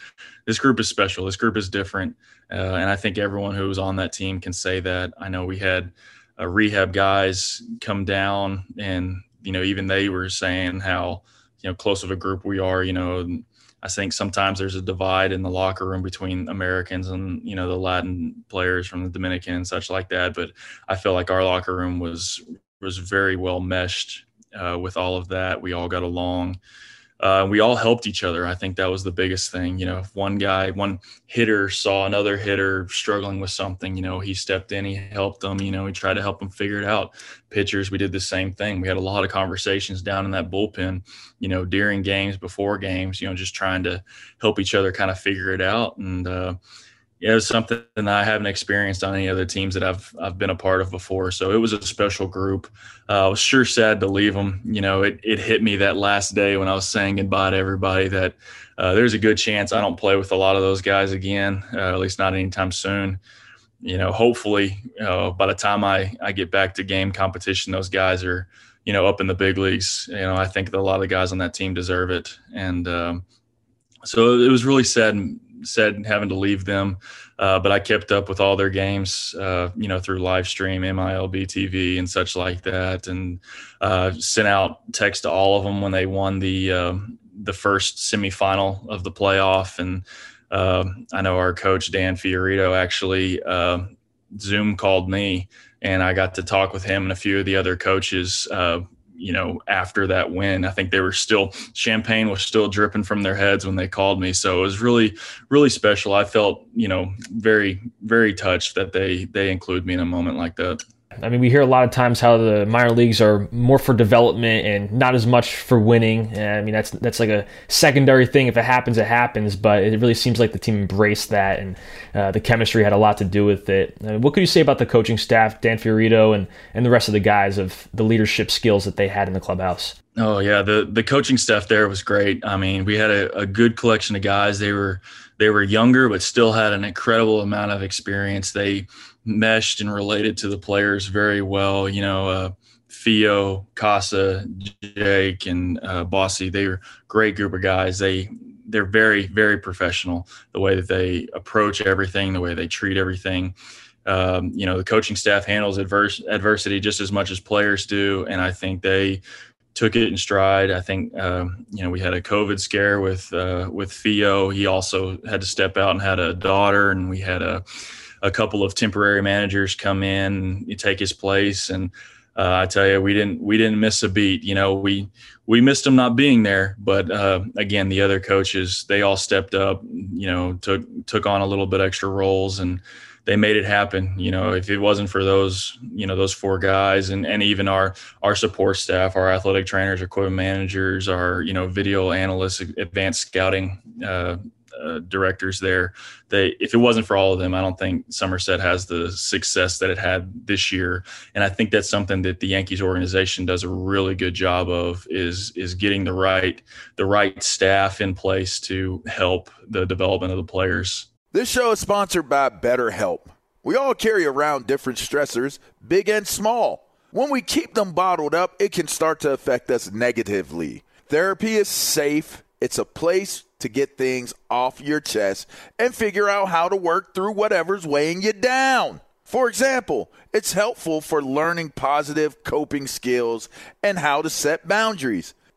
this 0.47 0.59
group 0.59 0.81
is 0.81 0.89
special. 0.89 1.27
This 1.27 1.37
group 1.37 1.59
is 1.59 1.69
different, 1.69 2.17
uh, 2.51 2.55
and 2.81 2.89
I 2.89 2.97
think 2.97 3.19
everyone 3.19 3.55
who 3.55 3.69
was 3.69 3.79
on 3.79 3.97
that 3.97 4.15
team 4.15 4.41
can 4.41 4.55
say 4.55 4.81
that. 4.81 5.13
I 5.19 5.29
know 5.29 5.45
we 5.45 5.59
had 5.59 5.93
uh, 6.41 6.47
rehab 6.47 6.95
guys 6.95 7.61
come 7.83 8.07
down, 8.07 8.65
and 8.79 9.17
you 9.43 9.53
know, 9.53 9.63
even 9.63 9.89
they 9.89 10.09
were 10.09 10.31
saying 10.31 10.81
how 10.81 11.21
you 11.61 11.69
know 11.69 11.75
close 11.75 12.03
of 12.03 12.11
a 12.11 12.17
group 12.17 12.47
we 12.47 12.59
are. 12.59 12.83
You 12.83 12.95
know. 12.95 13.43
I 13.81 13.87
think 13.87 14.13
sometimes 14.13 14.59
there's 14.59 14.75
a 14.75 14.83
divide 14.83 15.31
in 15.31 15.43
the 15.43 15.51
locker 15.51 15.87
room 15.87 16.03
between 16.03 16.49
Americans 16.49 17.09
and 17.11 17.47
you 17.47 17.55
know 17.55 17.69
the 17.69 17.77
Latin 17.77 18.43
players 18.49 18.87
from 18.87 19.05
the 19.05 19.11
Dominican 19.11 19.55
and 19.55 19.69
such 19.69 19.91
like 19.91 20.09
that. 20.09 20.35
But 20.35 20.51
I 20.89 20.97
feel 20.97 21.13
like 21.13 21.31
our 21.31 21.45
locker 21.45 21.77
room 21.77 22.01
was 22.01 22.41
was 22.81 22.97
very 22.97 23.37
well 23.37 23.61
meshed 23.61 24.25
uh, 24.55 24.79
with 24.79 24.97
all 24.97 25.17
of 25.17 25.29
that. 25.29 25.61
We 25.61 25.73
all 25.73 25.89
got 25.89 26.03
along. 26.03 26.61
Uh, 27.21 27.45
we 27.51 27.59
all 27.59 27.75
helped 27.75 28.07
each 28.07 28.23
other. 28.23 28.47
I 28.47 28.55
think 28.55 28.77
that 28.77 28.91
was 28.91 29.03
the 29.03 29.11
biggest 29.11 29.51
thing. 29.51 29.77
You 29.77 29.87
know, 29.87 29.99
if 29.99 30.15
one 30.15 30.39
guy, 30.39 30.71
one 30.71 31.01
hitter 31.27 31.69
saw 31.69 32.07
another 32.07 32.37
hitter 32.37 32.87
struggling 32.91 33.41
with 33.41 33.51
something, 33.51 33.97
you 33.97 34.03
know, 34.03 34.21
he 34.21 34.35
stepped 34.35 34.71
in, 34.71 34.85
he 34.85 34.95
helped 34.95 35.41
them, 35.41 35.61
you 35.61 35.73
know, 35.73 35.85
he 35.85 35.93
tried 35.93 36.15
to 36.15 36.23
help 36.23 36.39
them 36.39 36.49
figure 36.49 36.79
it 36.79 36.85
out. 36.85 37.15
Pitchers, 37.51 37.91
we 37.91 37.99
did 37.99 38.13
the 38.13 38.21
same 38.21 38.53
thing. 38.53 38.81
We 38.81 38.87
had 38.87 38.97
a 38.97 39.01
lot 39.01 39.25
of 39.25 39.33
conversations 39.33 40.01
down 40.01 40.27
in 40.27 40.31
that 40.31 40.49
bullpen, 40.49 41.03
you 41.41 41.49
know, 41.49 41.65
during 41.65 42.03
games, 42.03 42.37
before 42.37 42.79
games, 42.79 43.21
you 43.21 43.29
know, 43.29 43.35
just 43.35 43.55
trying 43.55 43.83
to 43.83 44.05
help 44.41 44.61
each 44.61 44.77
other 44.77 44.93
kind 44.93 45.11
of 45.11 45.19
figure 45.19 45.53
it 45.53 45.61
out. 45.61 45.97
And, 45.97 46.25
uh, 46.29 46.55
yeah, 47.21 47.33
it 47.33 47.35
was 47.35 47.47
something 47.47 47.83
that 47.97 48.09
I 48.09 48.23
haven't 48.23 48.47
experienced 48.47 49.03
on 49.03 49.15
any 49.15 49.29
other 49.29 49.45
teams 49.45 49.75
that 49.75 49.83
I've 49.83 50.15
I've 50.21 50.39
been 50.39 50.51
a 50.51 50.57
part 50.57 50.81
of 50.81 50.91
before. 50.91 51.31
So 51.31 51.51
it 51.51 51.57
was 51.57 51.73
a 51.73 51.83
special 51.83 52.27
group. 52.27 52.71
Uh, 53.09 53.27
I 53.27 53.29
was 53.29 53.41
sure 53.41 53.65
sad 53.65 54.01
to 54.01 54.07
leave 54.07 54.35
them. 54.35 54.61
You 54.65 54.81
know, 54.81 55.03
it 55.03 55.21
it 55.23 55.39
hit 55.39 55.63
me 55.63 55.77
that 55.77 55.97
last 55.97 56.35
day 56.35 56.57
when 56.57 56.69
I 56.69 56.75
was 56.75 56.89
saying 56.89 57.17
goodbye 57.17 57.51
to 57.51 57.57
everybody 57.57 58.09
that 58.09 58.35
uh, 58.79 58.95
there's 58.95 59.15
a 59.15 59.19
good 59.19 59.37
chance 59.37 59.73
I 59.73 59.81
don't 59.81 59.97
play 59.97 60.17
with 60.17 60.31
a 60.33 60.37
lot 60.37 60.57
of 60.57 60.63
those 60.63 60.81
guys 60.81 61.13
again, 61.13 61.63
uh, 61.73 61.93
at 61.93 61.99
least 61.99 62.19
not 62.19 62.35
anytime 62.35 62.71
soon. 62.71 63.19
You 63.81 63.99
know, 63.99 64.13
hopefully 64.13 64.79
uh, 65.01 65.31
by 65.31 65.47
the 65.47 65.55
time 65.55 65.85
I 65.85 66.15
I 66.23 66.33
get 66.33 66.51
back 66.51 66.75
to 66.75 66.85
game 66.85 67.11
competition, 67.11 67.73
those 67.73 67.89
guys 67.89 68.25
are 68.25 68.49
you 68.89 68.95
know, 68.95 69.07
up 69.07 69.21
in 69.21 69.27
the 69.27 69.35
big 69.35 69.59
leagues. 69.59 70.09
You 70.11 70.17
know, 70.17 70.35
I 70.35 70.47
think 70.47 70.71
that 70.71 70.79
a 70.79 70.81
lot 70.81 70.95
of 70.95 71.03
the 71.03 71.09
guys 71.09 71.31
on 71.31 71.37
that 71.39 71.53
team 71.53 71.75
deserve 71.75 72.11
it. 72.11 72.39
And 72.55 72.89
um, 72.89 73.23
so 74.03 74.41
it 74.41 74.51
was 74.51 74.65
really 74.65 74.83
sad, 74.83 75.15
sad 75.63 76.05
having 76.07 76.29
to 76.29 76.35
leave 76.35 76.65
them. 76.65 76.99
Uh, 77.39 77.59
but 77.59 77.71
I 77.71 77.79
kept 77.79 78.11
up 78.11 78.29
with 78.29 78.41
all 78.41 78.57
their 78.57 78.71
games, 78.71 79.35
uh, 79.35 79.71
you 79.77 79.89
know, 79.89 80.01
through 80.01 80.19
live 80.19 80.49
stream, 80.49 80.83
MILB 80.83 81.47
TV, 81.47 81.99
and 81.99 82.09
such 82.09 82.35
like 82.35 82.63
that, 82.63 83.07
and 83.07 83.41
uh, 83.81 84.13
sent 84.13 84.49
out 84.49 84.81
text 84.93 85.23
to 85.23 85.31
all 85.31 85.59
of 85.59 85.65
them 85.65 85.81
when 85.81 85.93
they 85.93 86.07
won 86.07 86.41
the 86.41 86.73
um, 86.73 87.19
the 87.41 87.53
first 87.53 87.99
semifinal 87.99 88.87
of 88.89 89.05
the 89.05 89.13
playoff. 89.13 89.79
And 89.79 90.05
um, 90.51 91.07
I 91.13 91.23
know 91.23 91.37
our 91.37 91.55
coach 91.55 91.93
Dan 91.93 92.17
Fiorito 92.17 92.77
actually 92.77 93.43
um, 93.45 93.97
Zoom 94.39 94.77
called 94.77 95.09
me, 95.09 95.49
and 95.81 96.03
I 96.03 96.15
got 96.15 96.35
to 96.35 96.43
talk 96.43 96.73
with 96.73 96.85
him 96.85 97.05
and 97.05 97.13
a 97.13 97.17
few 97.17 97.39
of 97.39 97.45
the 97.45 97.57
other 97.57 97.77
coaches. 97.77 98.49
You 99.19 99.33
know, 99.33 99.61
after 99.67 100.07
that 100.07 100.31
win, 100.31 100.65
I 100.65 100.71
think 100.71 100.91
they 100.91 101.01
were 101.01 101.13
still 101.13 101.53
champagne 101.75 102.31
was 102.31 102.43
still 102.43 102.69
dripping 102.69 103.03
from 103.03 103.23
their 103.23 103.35
heads 103.35 103.67
when 103.67 103.77
they 103.77 103.89
called 103.89 104.21
me. 104.21 104.33
So 104.33 104.59
it 104.59 104.63
was 104.63 104.81
really, 104.81 105.17
really 105.49 105.71
special. 105.71 106.15
I 106.15 106.25
felt, 106.25 106.65
you 106.75 106.89
know, 106.89 107.13
very, 107.33 107.81
very 108.03 108.33
touched 108.33 108.77
that 108.77 108.93
they 108.93 109.25
they 109.25 109.51
include 109.51 109.85
me 109.85 109.95
in 109.95 110.01
a 110.01 110.07
moment 110.07 110.37
like 110.37 110.57
that. 110.57 110.83
I 111.23 111.29
mean, 111.29 111.41
we 111.41 111.51
hear 111.51 111.61
a 111.61 111.67
lot 111.67 111.85
of 111.85 111.91
times 111.91 112.21
how 112.21 112.37
the 112.37 112.67
minor 112.67 112.91
leagues 112.91 113.21
are 113.21 113.49
more 113.51 113.79
for 113.79 113.95
development 113.95 114.67
and 114.67 114.93
not 114.93 115.15
as 115.15 115.27
much 115.27 115.57
for 115.57 115.79
winning. 115.79 116.39
I 116.39 116.63
mean, 116.63 116.73
that's 116.73 116.91
that's 116.91 117.21
like 117.21 117.31
a 117.31 117.47
secondary 117.69 118.27
thing. 118.27 118.47
If 118.47 118.57
it 118.57 118.65
happens, 118.65 118.99
it 118.99 119.07
happens. 119.07 119.57
But 119.57 119.83
it 119.83 120.01
really 120.01 120.15
seems 120.15 120.39
like 120.39 120.53
the 120.53 120.59
team 120.59 120.77
embraced 120.77 121.31
that, 121.31 121.59
and 121.59 121.77
uh, 122.15 122.31
the 122.31 122.41
chemistry 122.41 122.85
had 122.85 122.93
a 122.93 122.99
lot 122.99 123.19
to 123.19 123.25
do 123.25 123.45
with 123.45 123.69
it. 123.69 123.97
I 124.03 124.13
mean, 124.13 124.21
what 124.21 124.35
could 124.35 124.41
you 124.41 124.47
say 124.47 124.61
about 124.61 124.79
the 124.79 124.87
coaching 124.87 125.19
staff, 125.19 125.61
Dan 125.61 125.79
Fiorito, 125.79 126.35
and 126.35 126.47
and 126.75 126.85
the 126.85 126.91
rest 126.91 127.09
of 127.09 127.13
the 127.13 127.21
guys 127.21 127.59
of 127.59 127.89
the 127.95 128.05
leadership 128.05 128.51
skills 128.51 128.85
that 128.85 128.97
they 128.97 129.09
had 129.09 129.29
in 129.29 129.35
the 129.35 129.41
clubhouse? 129.41 130.01
Oh 130.17 130.41
yeah, 130.41 130.63
the 130.63 130.89
the 130.91 131.03
coaching 131.03 131.39
staff 131.39 131.69
there 131.69 131.89
was 131.89 132.03
great. 132.03 132.45
I 132.45 132.57
mean, 132.57 132.85
we 132.85 132.97
had 132.97 133.11
a, 133.11 133.37
a 133.39 133.47
good 133.47 133.77
collection 133.77 134.17
of 134.17 134.23
guys. 134.23 134.59
They 134.59 134.73
were 134.73 135.01
they 135.39 135.51
were 135.51 135.63
younger, 135.63 136.09
but 136.09 136.23
still 136.23 136.53
had 136.53 136.73
an 136.73 136.85
incredible 136.85 137.41
amount 137.41 137.71
of 137.71 137.83
experience. 137.83 138.53
They 138.53 138.87
meshed 139.25 139.81
and 139.81 139.93
related 139.93 140.37
to 140.39 140.49
the 140.49 140.59
players 140.59 141.07
very 141.07 141.43
well. 141.43 141.89
You 141.89 142.03
know, 142.03 142.29
uh, 142.29 142.51
Theo, 142.91 143.67
Casa, 143.75 144.47
Jake, 144.83 145.47
and 145.47 145.79
uh, 145.83 146.05
Bossy, 146.05 146.49
they 146.49 146.67
were 146.67 146.81
great 147.07 147.37
group 147.37 147.55
of 147.55 147.63
guys. 147.63 147.99
They 147.99 148.29
they're 148.71 148.85
very 148.85 149.27
very 149.27 149.59
professional. 149.59 150.29
The 150.53 150.61
way 150.61 150.75
that 150.75 150.89
they 150.89 151.29
approach 151.33 151.81
everything, 151.81 152.33
the 152.33 152.41
way 152.41 152.55
they 152.55 152.69
treat 152.69 152.97
everything. 152.97 153.55
Um, 154.07 154.53
you 154.55 154.65
know, 154.65 154.79
the 154.79 154.85
coaching 154.85 155.17
staff 155.17 155.45
handles 155.45 155.77
adverse, 155.77 156.23
adversity 156.29 156.81
just 156.81 156.99
as 156.99 157.13
much 157.13 157.31
as 157.31 157.41
players 157.41 157.85
do, 157.85 158.27
and 158.29 158.41
I 158.41 158.53
think 158.53 158.81
they 158.81 159.21
took 159.79 159.95
it 159.95 160.09
in 160.09 160.17
stride. 160.17 160.73
I 160.73 160.81
think 160.81 161.17
um, 161.17 161.65
you 161.71 161.85
know 161.85 161.91
we 161.91 162.01
had 162.01 162.13
a 162.13 162.21
COVID 162.21 162.59
scare 162.59 163.01
with 163.01 163.33
uh, 163.33 163.69
with 163.73 163.93
Theo. 163.93 164.51
He 164.51 164.67
also 164.67 165.19
had 165.25 165.41
to 165.41 165.47
step 165.47 165.77
out 165.77 165.93
and 165.93 166.03
had 166.03 166.19
a 166.19 166.35
daughter, 166.35 166.91
and 166.91 167.09
we 167.09 167.21
had 167.21 167.43
a 167.43 167.63
a 168.23 168.31
couple 168.31 168.65
of 168.65 168.75
temporary 168.75 169.23
managers 169.23 169.77
come 169.77 170.03
in 170.03 170.67
and 170.69 170.79
take 170.81 170.99
his 170.99 171.13
place. 171.13 171.71
And 171.71 171.93
uh, 172.37 172.57
I 172.63 172.67
tell 172.67 172.89
you, 172.89 173.01
we 173.01 173.15
didn't 173.15 173.41
we 173.41 173.57
didn't 173.57 173.79
miss 173.79 174.03
a 174.03 174.09
beat. 174.09 174.43
You 174.43 174.57
know, 174.57 174.75
we 174.75 175.09
we 175.47 175.61
missed 175.61 175.87
him 175.87 175.95
not 175.95 176.17
being 176.17 176.43
there, 176.43 176.75
but 176.81 177.09
uh, 177.09 177.45
again, 177.57 177.89
the 177.89 178.01
other 178.01 178.19
coaches 178.19 178.85
they 178.89 179.03
all 179.03 179.17
stepped 179.17 179.55
up. 179.55 179.81
You 179.85 180.27
know, 180.27 180.55
took 180.55 181.07
took 181.07 181.25
on 181.25 181.41
a 181.41 181.47
little 181.47 181.69
bit 181.69 181.81
extra 181.81 182.09
roles 182.09 182.59
and 182.59 182.81
they 183.29 183.37
made 183.37 183.57
it 183.57 183.67
happen. 183.67 184.15
You 184.17 184.31
know, 184.31 184.55
if 184.55 184.71
it 184.71 184.79
wasn't 184.79 185.11
for 185.11 185.23
those, 185.23 185.79
you 185.95 186.07
know, 186.07 186.17
those 186.17 186.33
four 186.33 186.59
guys 186.59 187.11
and, 187.11 187.27
and 187.27 187.43
even 187.43 187.69
our 187.69 187.95
our 188.23 188.35
support 188.35 188.79
staff, 188.79 189.17
our 189.17 189.31
athletic 189.31 189.67
trainers, 189.67 190.01
our 190.01 190.07
equipment 190.07 190.37
managers, 190.37 191.11
our 191.11 191.43
you 191.43 191.53
know 191.53 191.69
video 191.69 192.11
analysts, 192.11 192.61
advanced 192.61 193.21
scouting 193.21 193.83
uh, 194.03 194.39
uh, 194.83 195.01
directors 195.01 195.61
there. 195.61 195.93
They, 196.31 196.57
if 196.59 196.73
it 196.73 196.79
wasn't 196.79 197.07
for 197.07 197.19
all 197.19 197.35
of 197.35 197.39
them, 197.39 197.53
I 197.53 197.61
don't 197.61 197.79
think 197.79 198.07
Somerset 198.09 198.61
has 198.61 198.87
the 198.87 199.13
success 199.13 199.79
that 199.81 199.91
it 199.91 199.99
had 199.99 200.47
this 200.47 200.73
year. 200.73 201.05
And 201.35 201.45
I 201.45 201.51
think 201.51 201.71
that's 201.71 201.91
something 201.91 202.23
that 202.23 202.41
the 202.41 202.47
Yankees 202.47 202.81
organization 202.81 203.45
does 203.45 203.63
a 203.63 203.69
really 203.69 204.15
good 204.15 204.33
job 204.33 204.71
of 204.71 205.07
is 205.11 205.53
is 205.55 205.75
getting 205.75 206.05
the 206.05 206.15
right 206.15 206.63
the 206.97 207.05
right 207.05 207.43
staff 207.43 208.01
in 208.01 208.15
place 208.15 208.59
to 208.61 209.03
help 209.07 209.51
the 209.69 209.85
development 209.85 210.33
of 210.33 210.39
the 210.39 210.51
players. 210.51 211.09
This 211.31 211.51
show 211.51 211.73
is 211.73 211.81
sponsored 211.81 212.27
by 212.27 212.49
BetterHelp. 212.49 213.19
We 213.63 213.77
all 213.77 213.93
carry 213.93 214.25
around 214.25 214.67
different 214.67 214.99
stressors, 214.99 215.59
big 215.87 216.09
and 216.09 216.27
small. 216.27 216.89
When 217.11 217.29
we 217.29 217.43
keep 217.43 217.75
them 217.75 217.93
bottled 217.93 218.35
up, 218.35 218.55
it 218.59 218.73
can 218.73 218.89
start 218.89 219.21
to 219.21 219.33
affect 219.33 219.71
us 219.71 219.93
negatively. 219.93 220.85
Therapy 221.09 221.57
is 221.57 221.69
safe. 221.69 222.43
It's 222.63 222.79
a 222.79 222.85
place 222.87 223.45
to 223.59 223.69
get 223.69 223.99
things 223.99 224.33
off 224.49 224.81
your 224.81 225.01
chest 225.01 225.47
and 225.79 225.95
figure 225.95 226.31
out 226.31 226.49
how 226.49 226.71
to 226.71 226.77
work 226.77 227.15
through 227.15 227.33
whatever's 227.33 227.87
weighing 227.87 228.23
you 228.23 228.33
down. 228.33 229.03
For 229.23 229.51
example, 229.51 230.11
it's 230.33 230.55
helpful 230.55 231.03
for 231.03 231.23
learning 231.23 231.73
positive 231.77 232.43
coping 232.43 232.87
skills 232.87 233.51
and 233.83 233.99
how 233.99 234.23
to 234.23 234.31
set 234.31 234.67
boundaries. 234.67 235.35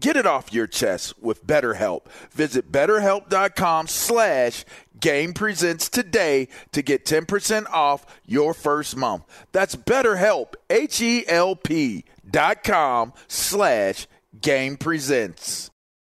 Get 0.00 0.16
it 0.16 0.26
off 0.26 0.52
your 0.52 0.66
chest 0.66 1.20
with 1.20 1.46
BetterHelp. 1.46 2.06
Visit 2.32 2.70
betterhelp.com 2.70 3.86
slash 3.86 4.64
game 5.00 5.32
presents 5.32 5.88
today 5.88 6.48
to 6.72 6.82
get 6.82 7.04
10% 7.04 7.66
off 7.70 8.06
your 8.26 8.54
first 8.54 8.96
month. 8.96 9.24
That's 9.52 9.76
betterhelp, 9.76 10.54
H-E-L-P 10.70 12.04
dot 12.30 12.64
com 12.64 13.12
slash 13.28 14.06
game 14.40 14.76
presents. 14.76 15.70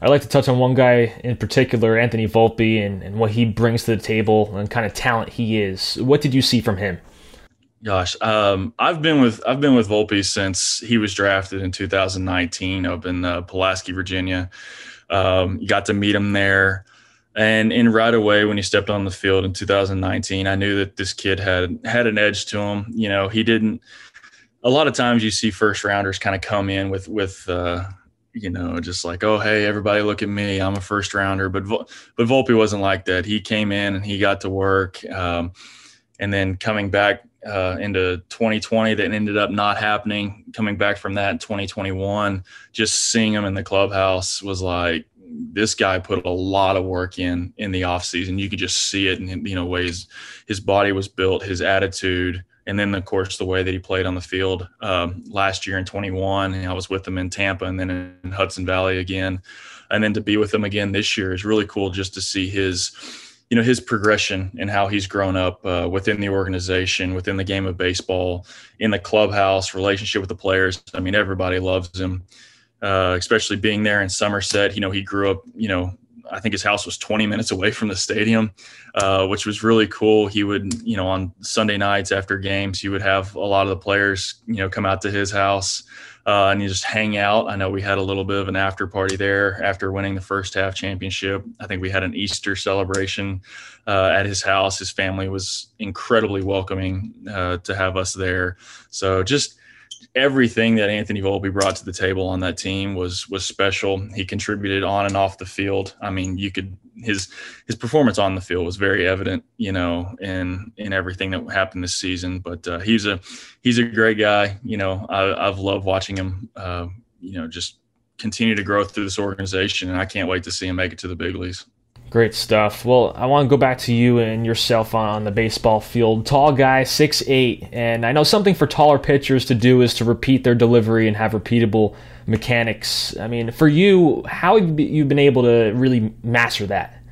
I'd 0.00 0.10
like 0.10 0.22
to 0.22 0.28
touch 0.28 0.48
on 0.48 0.58
one 0.58 0.74
guy 0.74 1.20
in 1.24 1.36
particular, 1.36 1.98
Anthony 1.98 2.28
Volpe, 2.28 2.84
and, 2.84 3.02
and 3.02 3.16
what 3.16 3.32
he 3.32 3.44
brings 3.44 3.84
to 3.84 3.96
the 3.96 4.02
table 4.02 4.56
and 4.56 4.70
kind 4.70 4.86
of 4.86 4.94
talent 4.94 5.30
he 5.30 5.60
is. 5.60 5.96
What 5.96 6.20
did 6.20 6.34
you 6.34 6.42
see 6.42 6.60
from 6.60 6.76
him? 6.76 6.98
Gosh, 7.82 8.16
um, 8.20 8.74
I've 8.78 9.02
been 9.02 9.20
with 9.20 9.40
I've 9.46 9.60
been 9.60 9.76
with 9.76 9.88
Volpe 9.88 10.24
since 10.24 10.80
he 10.80 10.98
was 10.98 11.14
drafted 11.14 11.62
in 11.62 11.70
2019 11.70 12.86
up 12.86 13.06
in 13.06 13.24
uh, 13.24 13.42
Pulaski, 13.42 13.92
Virginia. 13.92 14.50
Um, 15.10 15.64
got 15.64 15.86
to 15.86 15.94
meet 15.94 16.14
him 16.14 16.32
there, 16.32 16.84
and 17.36 17.72
in 17.72 17.92
right 17.92 18.12
away 18.12 18.44
when 18.44 18.56
he 18.56 18.64
stepped 18.64 18.90
on 18.90 19.04
the 19.04 19.12
field 19.12 19.44
in 19.44 19.52
2019, 19.52 20.48
I 20.48 20.56
knew 20.56 20.76
that 20.76 20.96
this 20.96 21.12
kid 21.12 21.38
had 21.38 21.78
had 21.84 22.08
an 22.08 22.18
edge 22.18 22.46
to 22.46 22.58
him. 22.58 22.86
You 22.90 23.08
know, 23.08 23.28
he 23.28 23.44
didn't. 23.44 23.80
A 24.64 24.70
lot 24.70 24.88
of 24.88 24.94
times 24.94 25.22
you 25.22 25.30
see 25.30 25.52
first 25.52 25.84
rounders 25.84 26.18
kind 26.18 26.34
of 26.34 26.42
come 26.42 26.68
in 26.68 26.90
with 26.90 27.06
with 27.06 27.48
uh, 27.48 27.84
you 28.32 28.50
know, 28.50 28.78
just 28.80 29.04
like, 29.04 29.24
oh, 29.24 29.38
hey, 29.38 29.64
everybody, 29.64 30.02
look 30.02 30.22
at 30.22 30.28
me, 30.28 30.60
I'm 30.60 30.76
a 30.76 30.80
first 30.80 31.14
rounder. 31.14 31.48
But 31.48 31.66
but 31.66 32.26
Volpe 32.26 32.56
wasn't 32.56 32.82
like 32.82 33.04
that. 33.06 33.24
He 33.24 33.40
came 33.40 33.72
in 33.72 33.94
and 33.94 34.04
he 34.04 34.18
got 34.18 34.40
to 34.42 34.50
work, 34.50 35.04
um, 35.10 35.52
and 36.20 36.32
then 36.32 36.56
coming 36.56 36.90
back 36.90 37.22
uh, 37.46 37.76
into 37.80 38.18
2020, 38.28 38.94
that 38.94 39.12
ended 39.12 39.36
up 39.36 39.50
not 39.50 39.78
happening. 39.78 40.44
Coming 40.52 40.76
back 40.76 40.96
from 40.96 41.14
that 41.14 41.30
in 41.30 41.38
2021, 41.38 42.44
just 42.72 43.12
seeing 43.12 43.32
him 43.32 43.44
in 43.44 43.54
the 43.54 43.62
clubhouse 43.62 44.42
was 44.42 44.60
like, 44.60 45.06
this 45.52 45.74
guy 45.74 45.98
put 45.98 46.24
a 46.24 46.30
lot 46.30 46.76
of 46.76 46.84
work 46.84 47.18
in 47.18 47.52
in 47.58 47.70
the 47.70 47.84
off 47.84 48.04
season. 48.04 48.38
You 48.38 48.48
could 48.48 48.58
just 48.58 48.90
see 48.90 49.08
it 49.08 49.20
in 49.20 49.44
you 49.46 49.54
know 49.54 49.66
ways 49.66 50.06
his 50.46 50.60
body 50.60 50.92
was 50.92 51.08
built, 51.08 51.42
his 51.42 51.60
attitude 51.60 52.44
and 52.68 52.78
then 52.78 52.94
of 52.94 53.04
course 53.04 53.36
the 53.38 53.44
way 53.44 53.62
that 53.64 53.72
he 53.72 53.78
played 53.80 54.06
on 54.06 54.14
the 54.14 54.20
field 54.20 54.68
um, 54.80 55.24
last 55.26 55.66
year 55.66 55.78
in 55.78 55.84
21 55.84 56.54
i 56.54 56.72
was 56.72 56.88
with 56.88 57.06
him 57.06 57.18
in 57.18 57.28
tampa 57.28 57.64
and 57.64 57.80
then 57.80 57.90
in 58.22 58.30
hudson 58.30 58.64
valley 58.64 58.98
again. 58.98 59.40
And 59.90 60.04
then 60.04 60.12
to 60.14 60.20
be 60.20 60.36
with 60.36 60.52
him 60.52 60.64
again 60.64 60.92
this 60.92 61.16
year 61.16 61.32
is 61.32 61.44
really 61.44 61.66
cool 61.66 61.90
just 61.90 62.14
to 62.14 62.20
see 62.20 62.48
his 62.48 62.92
you 63.50 63.56
know 63.56 63.62
his 63.62 63.80
progression 63.80 64.52
and 64.58 64.70
how 64.70 64.86
he's 64.88 65.06
grown 65.06 65.34
up 65.34 65.64
uh, 65.64 65.88
within 65.90 66.20
the 66.20 66.28
organization 66.28 67.14
within 67.14 67.38
the 67.38 67.44
game 67.44 67.66
of 67.66 67.78
baseball 67.78 68.46
in 68.78 68.90
the 68.90 68.98
clubhouse 68.98 69.74
relationship 69.74 70.20
with 70.20 70.28
the 70.28 70.34
players. 70.34 70.82
I 70.92 71.00
mean 71.00 71.14
everybody 71.14 71.58
loves 71.58 71.98
him 71.98 72.24
uh, 72.82 73.16
especially 73.18 73.56
being 73.56 73.82
there 73.82 74.02
in 74.02 74.08
somerset. 74.08 74.74
You 74.74 74.80
know 74.82 74.90
he 74.90 75.02
grew 75.02 75.30
up 75.30 75.42
you 75.56 75.68
know 75.68 75.96
I 76.30 76.40
think 76.40 76.52
his 76.52 76.62
house 76.62 76.86
was 76.86 76.98
20 76.98 77.26
minutes 77.26 77.50
away 77.50 77.70
from 77.70 77.88
the 77.88 77.96
stadium, 77.96 78.52
uh, 78.94 79.26
which 79.26 79.46
was 79.46 79.62
really 79.62 79.86
cool. 79.86 80.26
He 80.26 80.44
would, 80.44 80.74
you 80.82 80.96
know, 80.96 81.08
on 81.08 81.32
Sunday 81.40 81.76
nights 81.76 82.12
after 82.12 82.38
games, 82.38 82.80
he 82.80 82.88
would 82.88 83.02
have 83.02 83.34
a 83.34 83.40
lot 83.40 83.62
of 83.62 83.70
the 83.70 83.76
players, 83.76 84.34
you 84.46 84.56
know, 84.56 84.68
come 84.68 84.86
out 84.86 85.02
to 85.02 85.10
his 85.10 85.30
house 85.30 85.84
uh, 86.28 86.50
and 86.50 86.60
you 86.60 86.68
just 86.68 86.84
hang 86.84 87.16
out. 87.16 87.48
I 87.48 87.56
know 87.56 87.70
we 87.70 87.80
had 87.80 87.96
a 87.96 88.02
little 88.02 88.24
bit 88.24 88.36
of 88.36 88.48
an 88.48 88.56
after 88.56 88.86
party 88.86 89.16
there 89.16 89.64
after 89.64 89.90
winning 89.90 90.14
the 90.14 90.20
first 90.20 90.52
half 90.52 90.74
championship. 90.74 91.42
I 91.58 91.66
think 91.66 91.80
we 91.80 91.88
had 91.88 92.02
an 92.02 92.14
Easter 92.14 92.54
celebration 92.54 93.40
uh, 93.86 94.10
at 94.14 94.26
his 94.26 94.42
house. 94.42 94.78
His 94.78 94.90
family 94.90 95.30
was 95.30 95.68
incredibly 95.78 96.42
welcoming 96.42 97.14
uh, 97.30 97.56
to 97.58 97.74
have 97.74 97.96
us 97.96 98.12
there. 98.12 98.58
So 98.90 99.22
just 99.22 99.57
everything 100.18 100.76
that 100.76 100.90
Anthony 100.90 101.22
Volpe 101.22 101.52
brought 101.52 101.76
to 101.76 101.84
the 101.84 101.92
table 101.92 102.28
on 102.28 102.40
that 102.40 102.58
team 102.58 102.94
was 102.94 103.28
was 103.28 103.44
special. 103.44 103.98
He 104.14 104.24
contributed 104.24 104.82
on 104.84 105.06
and 105.06 105.16
off 105.16 105.38
the 105.38 105.46
field. 105.46 105.96
I 106.00 106.10
mean, 106.10 106.36
you 106.36 106.50
could 106.50 106.76
his 106.96 107.28
his 107.66 107.76
performance 107.76 108.18
on 108.18 108.34
the 108.34 108.40
field 108.40 108.66
was 108.66 108.76
very 108.76 109.06
evident, 109.06 109.44
you 109.56 109.72
know, 109.72 110.16
in 110.20 110.72
in 110.76 110.92
everything 110.92 111.30
that 111.30 111.50
happened 111.50 111.82
this 111.82 111.94
season. 111.94 112.40
But 112.40 112.66
uh, 112.66 112.80
he's 112.80 113.06
a 113.06 113.20
he's 113.62 113.78
a 113.78 113.84
great 113.84 114.18
guy. 114.18 114.58
You 114.62 114.76
know, 114.76 115.06
I, 115.08 115.46
have 115.46 115.58
loved 115.58 115.84
watching 115.84 116.16
him. 116.16 116.50
Uh, 116.56 116.88
you 117.20 117.38
know, 117.40 117.48
just 117.48 117.78
continue 118.18 118.54
to 118.54 118.62
grow 118.62 118.84
through 118.84 119.04
this 119.04 119.18
organization, 119.18 119.90
and 119.90 119.98
I 119.98 120.04
can't 120.04 120.28
wait 120.28 120.42
to 120.44 120.50
see 120.50 120.66
him 120.66 120.76
make 120.76 120.92
it 120.92 120.98
to 121.00 121.08
the 121.08 121.16
big 121.16 121.34
leagues. 121.34 121.66
Great 122.10 122.34
stuff. 122.34 122.86
Well, 122.86 123.12
I 123.16 123.26
want 123.26 123.44
to 123.44 123.50
go 123.50 123.58
back 123.58 123.76
to 123.80 123.92
you 123.92 124.18
and 124.18 124.46
yourself 124.46 124.94
on 124.94 125.24
the 125.24 125.30
baseball 125.30 125.78
field. 125.80 126.24
Tall 126.24 126.52
guy, 126.52 126.84
six 126.84 127.22
eight, 127.26 127.68
and 127.70 128.06
I 128.06 128.12
know 128.12 128.24
something 128.24 128.54
for 128.54 128.66
taller 128.66 128.98
pitchers 128.98 129.44
to 129.46 129.54
do 129.54 129.82
is 129.82 129.92
to 129.94 130.06
repeat 130.06 130.42
their 130.42 130.54
delivery 130.54 131.06
and 131.06 131.14
have 131.18 131.32
repeatable 131.32 131.94
mechanics. 132.26 133.14
I 133.18 133.28
mean, 133.28 133.50
for 133.50 133.68
you, 133.68 134.22
how 134.26 134.58
have 134.58 134.80
you 134.80 135.04
been 135.04 135.18
able 135.18 135.42
to 135.42 135.72
really 135.72 136.14
master 136.22 136.66
that? 136.66 137.02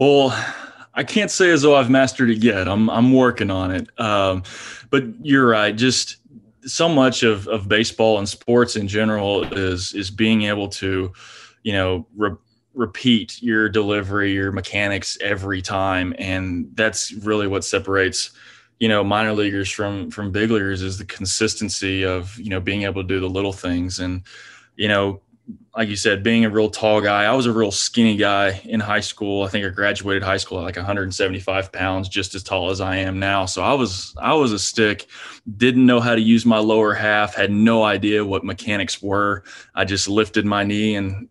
Well, 0.00 0.36
I 0.94 1.04
can't 1.04 1.30
say 1.30 1.50
as 1.50 1.62
though 1.62 1.76
I've 1.76 1.90
mastered 1.90 2.30
it 2.30 2.38
yet. 2.38 2.66
I'm 2.66 2.90
I'm 2.90 3.12
working 3.12 3.50
on 3.52 3.70
it. 3.70 3.88
Um, 4.00 4.42
but 4.90 5.04
you're 5.24 5.46
right. 5.46 5.76
Just 5.76 6.16
so 6.64 6.88
much 6.88 7.22
of, 7.22 7.46
of 7.46 7.68
baseball 7.68 8.18
and 8.18 8.28
sports 8.28 8.74
in 8.74 8.88
general 8.88 9.44
is 9.52 9.94
is 9.94 10.10
being 10.10 10.42
able 10.42 10.68
to, 10.68 11.12
you 11.62 11.72
know, 11.72 12.06
re- 12.16 12.34
repeat 12.76 13.42
your 13.42 13.68
delivery, 13.68 14.32
your 14.32 14.52
mechanics 14.52 15.18
every 15.20 15.62
time, 15.62 16.14
and 16.18 16.70
that's 16.74 17.12
really 17.12 17.48
what 17.48 17.64
separates 17.64 18.30
you 18.78 18.88
know 18.88 19.02
minor 19.02 19.32
leaguers 19.32 19.70
from 19.70 20.10
from 20.10 20.30
big 20.30 20.50
leaguers 20.50 20.82
is 20.82 20.98
the 20.98 21.04
consistency 21.04 22.04
of 22.04 22.38
you 22.38 22.50
know 22.50 22.60
being 22.60 22.82
able 22.82 23.02
to 23.02 23.08
do 23.08 23.18
the 23.18 23.28
little 23.28 23.52
things. 23.52 23.98
And 23.98 24.22
you 24.76 24.88
know 24.88 25.22
like 25.76 25.88
you 25.88 25.96
said 25.96 26.22
being 26.22 26.44
a 26.44 26.50
real 26.50 26.68
tall 26.68 27.00
guy 27.00 27.22
i 27.24 27.32
was 27.32 27.46
a 27.46 27.52
real 27.52 27.70
skinny 27.70 28.16
guy 28.16 28.60
in 28.64 28.80
high 28.80 29.00
school. 29.00 29.44
I 29.44 29.48
think 29.48 29.64
i 29.64 29.68
graduated 29.68 30.22
high 30.22 30.38
school 30.38 30.58
at 30.58 30.64
like 30.64 30.76
175 30.76 31.70
pounds 31.70 32.08
just 32.08 32.34
as 32.34 32.42
tall 32.42 32.70
as 32.70 32.80
i 32.80 32.96
am 32.96 33.18
now. 33.18 33.46
So 33.46 33.62
i 33.62 33.72
was 33.72 34.14
i 34.20 34.34
was 34.34 34.52
a 34.52 34.58
stick. 34.58 35.06
Didn't 35.56 35.86
know 35.86 36.00
how 36.00 36.14
to 36.14 36.20
use 36.20 36.44
my 36.44 36.58
lower 36.58 36.94
half. 36.94 37.34
Had 37.34 37.52
no 37.52 37.84
idea 37.84 38.24
what 38.24 38.44
mechanics 38.44 39.00
were. 39.00 39.44
I 39.74 39.84
just 39.84 40.08
lifted 40.08 40.44
my 40.44 40.64
knee 40.64 40.96
and 40.96 41.28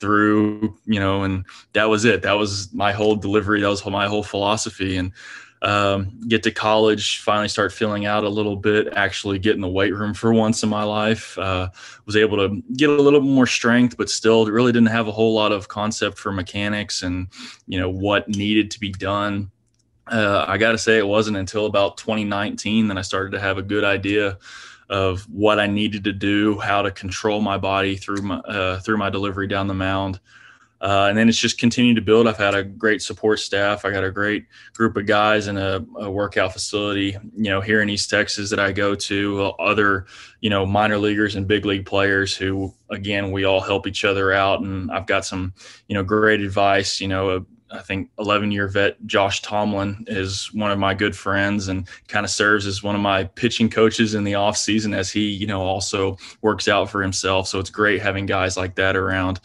through, 0.00 0.76
you 0.86 1.00
know, 1.00 1.22
and 1.22 1.44
that 1.72 1.88
was 1.88 2.04
it. 2.04 2.22
That 2.22 2.34
was 2.34 2.72
my 2.72 2.92
whole 2.92 3.16
delivery. 3.16 3.60
That 3.60 3.68
was 3.68 3.84
my 3.84 4.06
whole 4.06 4.22
philosophy. 4.22 4.96
And 4.96 5.12
um, 5.60 6.20
get 6.28 6.44
to 6.44 6.52
college, 6.52 7.18
finally 7.18 7.48
start 7.48 7.72
filling 7.72 8.06
out 8.06 8.22
a 8.22 8.28
little 8.28 8.56
bit, 8.56 8.92
actually 8.94 9.38
get 9.38 9.56
in 9.56 9.60
the 9.60 9.68
weight 9.68 9.94
room 9.94 10.14
for 10.14 10.32
once 10.32 10.62
in 10.62 10.68
my 10.68 10.84
life. 10.84 11.36
Uh, 11.36 11.68
was 12.06 12.16
able 12.16 12.36
to 12.36 12.62
get 12.76 12.90
a 12.90 12.92
little 12.92 13.20
more 13.20 13.46
strength, 13.46 13.96
but 13.96 14.08
still 14.08 14.46
really 14.46 14.72
didn't 14.72 14.88
have 14.88 15.08
a 15.08 15.12
whole 15.12 15.34
lot 15.34 15.52
of 15.52 15.68
concept 15.68 16.18
for 16.18 16.30
mechanics 16.30 17.02
and, 17.02 17.28
you 17.66 17.78
know, 17.78 17.90
what 17.90 18.28
needed 18.28 18.70
to 18.72 18.80
be 18.80 18.92
done. 18.92 19.50
Uh, 20.06 20.44
I 20.46 20.56
got 20.58 20.72
to 20.72 20.78
say, 20.78 20.96
it 20.96 21.06
wasn't 21.06 21.36
until 21.36 21.66
about 21.66 21.98
2019 21.98 22.88
that 22.88 22.96
I 22.96 23.02
started 23.02 23.32
to 23.32 23.40
have 23.40 23.58
a 23.58 23.62
good 23.62 23.84
idea 23.84 24.38
of 24.88 25.22
what 25.30 25.58
I 25.58 25.66
needed 25.66 26.04
to 26.04 26.12
do, 26.12 26.58
how 26.58 26.82
to 26.82 26.90
control 26.90 27.40
my 27.40 27.58
body 27.58 27.96
through 27.96 28.22
my 28.22 28.38
uh, 28.38 28.80
through 28.80 28.98
my 28.98 29.10
delivery 29.10 29.46
down 29.46 29.66
the 29.66 29.74
mound. 29.74 30.20
Uh, 30.80 31.06
and 31.08 31.18
then 31.18 31.28
it's 31.28 31.38
just 31.38 31.58
continued 31.58 31.96
to 31.96 32.02
build. 32.02 32.28
I've 32.28 32.36
had 32.36 32.54
a 32.54 32.62
great 32.62 33.02
support 33.02 33.40
staff. 33.40 33.84
I 33.84 33.90
got 33.90 34.04
a 34.04 34.12
great 34.12 34.46
group 34.74 34.96
of 34.96 35.06
guys 35.06 35.48
in 35.48 35.56
a, 35.56 35.84
a, 35.96 36.08
workout 36.08 36.52
facility, 36.52 37.16
you 37.36 37.50
know, 37.50 37.60
here 37.60 37.82
in 37.82 37.90
East 37.90 38.08
Texas 38.08 38.48
that 38.50 38.60
I 38.60 38.70
go 38.70 38.94
to. 38.94 39.40
Other, 39.58 40.06
you 40.40 40.50
know, 40.50 40.64
minor 40.64 40.96
leaguers 40.96 41.34
and 41.34 41.48
big 41.48 41.64
league 41.64 41.84
players 41.84 42.36
who, 42.36 42.72
again, 42.90 43.32
we 43.32 43.42
all 43.42 43.60
help 43.60 43.88
each 43.88 44.04
other 44.04 44.32
out. 44.32 44.60
And 44.60 44.88
I've 44.92 45.06
got 45.06 45.24
some, 45.24 45.52
you 45.88 45.94
know, 45.94 46.04
great 46.04 46.40
advice. 46.40 47.00
You 47.00 47.08
know, 47.08 47.44
I 47.70 47.80
think 47.80 48.10
11 48.18 48.50
year 48.52 48.68
vet 48.68 48.96
Josh 49.06 49.42
Tomlin 49.42 50.04
is 50.06 50.52
one 50.52 50.70
of 50.70 50.78
my 50.78 50.94
good 50.94 51.16
friends 51.16 51.68
and 51.68 51.88
kind 52.08 52.24
of 52.24 52.30
serves 52.30 52.66
as 52.66 52.82
one 52.82 52.94
of 52.94 53.00
my 53.00 53.24
pitching 53.24 53.68
coaches 53.68 54.14
in 54.14 54.24
the 54.24 54.34
off 54.34 54.56
season 54.56 54.94
as 54.94 55.10
he, 55.10 55.28
you 55.28 55.46
know, 55.46 55.62
also 55.62 56.16
works 56.42 56.68
out 56.68 56.90
for 56.90 57.02
himself. 57.02 57.48
So 57.48 57.58
it's 57.58 57.70
great 57.70 58.00
having 58.00 58.26
guys 58.26 58.56
like 58.56 58.74
that 58.76 58.96
around. 58.96 59.40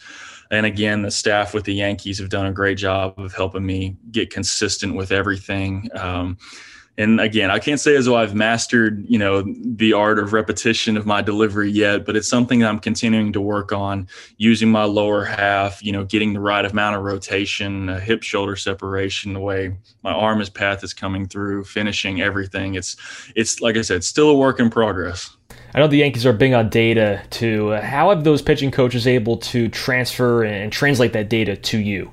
And 0.50 0.66
again, 0.66 1.02
the 1.02 1.10
staff 1.10 1.54
with 1.54 1.64
the 1.64 1.74
Yankees 1.74 2.18
have 2.18 2.28
done 2.28 2.46
a 2.46 2.52
great 2.52 2.78
job 2.78 3.18
of 3.18 3.34
helping 3.34 3.64
me 3.64 3.96
get 4.10 4.30
consistent 4.30 4.94
with 4.94 5.10
everything. 5.10 5.88
Um, 5.94 6.38
and 6.96 7.20
again, 7.20 7.50
I 7.50 7.58
can't 7.58 7.80
say 7.80 7.96
as 7.96 8.04
though 8.04 8.14
I've 8.14 8.36
mastered, 8.36 9.04
you 9.08 9.18
know, 9.18 9.42
the 9.42 9.92
art 9.94 10.20
of 10.20 10.32
repetition 10.32 10.96
of 10.96 11.06
my 11.06 11.22
delivery 11.22 11.70
yet, 11.70 12.06
but 12.06 12.14
it's 12.14 12.28
something 12.28 12.60
that 12.60 12.68
I'm 12.68 12.78
continuing 12.78 13.32
to 13.32 13.40
work 13.40 13.72
on 13.72 14.06
using 14.36 14.70
my 14.70 14.84
lower 14.84 15.24
half, 15.24 15.82
you 15.82 15.90
know, 15.90 16.04
getting 16.04 16.34
the 16.34 16.40
right 16.40 16.64
amount 16.64 16.94
of 16.94 17.02
rotation, 17.02 17.88
hip 17.98 18.22
shoulder 18.22 18.54
separation, 18.54 19.32
the 19.32 19.40
way 19.40 19.76
my 20.04 20.12
arm 20.12 20.40
is 20.40 20.48
path 20.48 20.84
is 20.84 20.94
coming 20.94 21.26
through, 21.26 21.64
finishing 21.64 22.20
everything. 22.20 22.74
It's, 22.74 22.96
it's 23.34 23.60
like 23.60 23.76
I 23.76 23.82
said, 23.82 24.04
still 24.04 24.30
a 24.30 24.34
work 24.34 24.60
in 24.60 24.70
progress. 24.70 25.36
I 25.74 25.80
know 25.80 25.88
the 25.88 25.96
Yankees 25.96 26.24
are 26.24 26.32
big 26.32 26.52
on 26.52 26.68
data 26.68 27.20
too. 27.30 27.72
How 27.72 28.10
have 28.10 28.22
those 28.22 28.40
pitching 28.40 28.70
coaches 28.70 29.08
able 29.08 29.38
to 29.38 29.68
transfer 29.68 30.44
and 30.44 30.72
translate 30.72 31.12
that 31.14 31.28
data 31.28 31.56
to 31.56 31.78
you? 31.78 32.12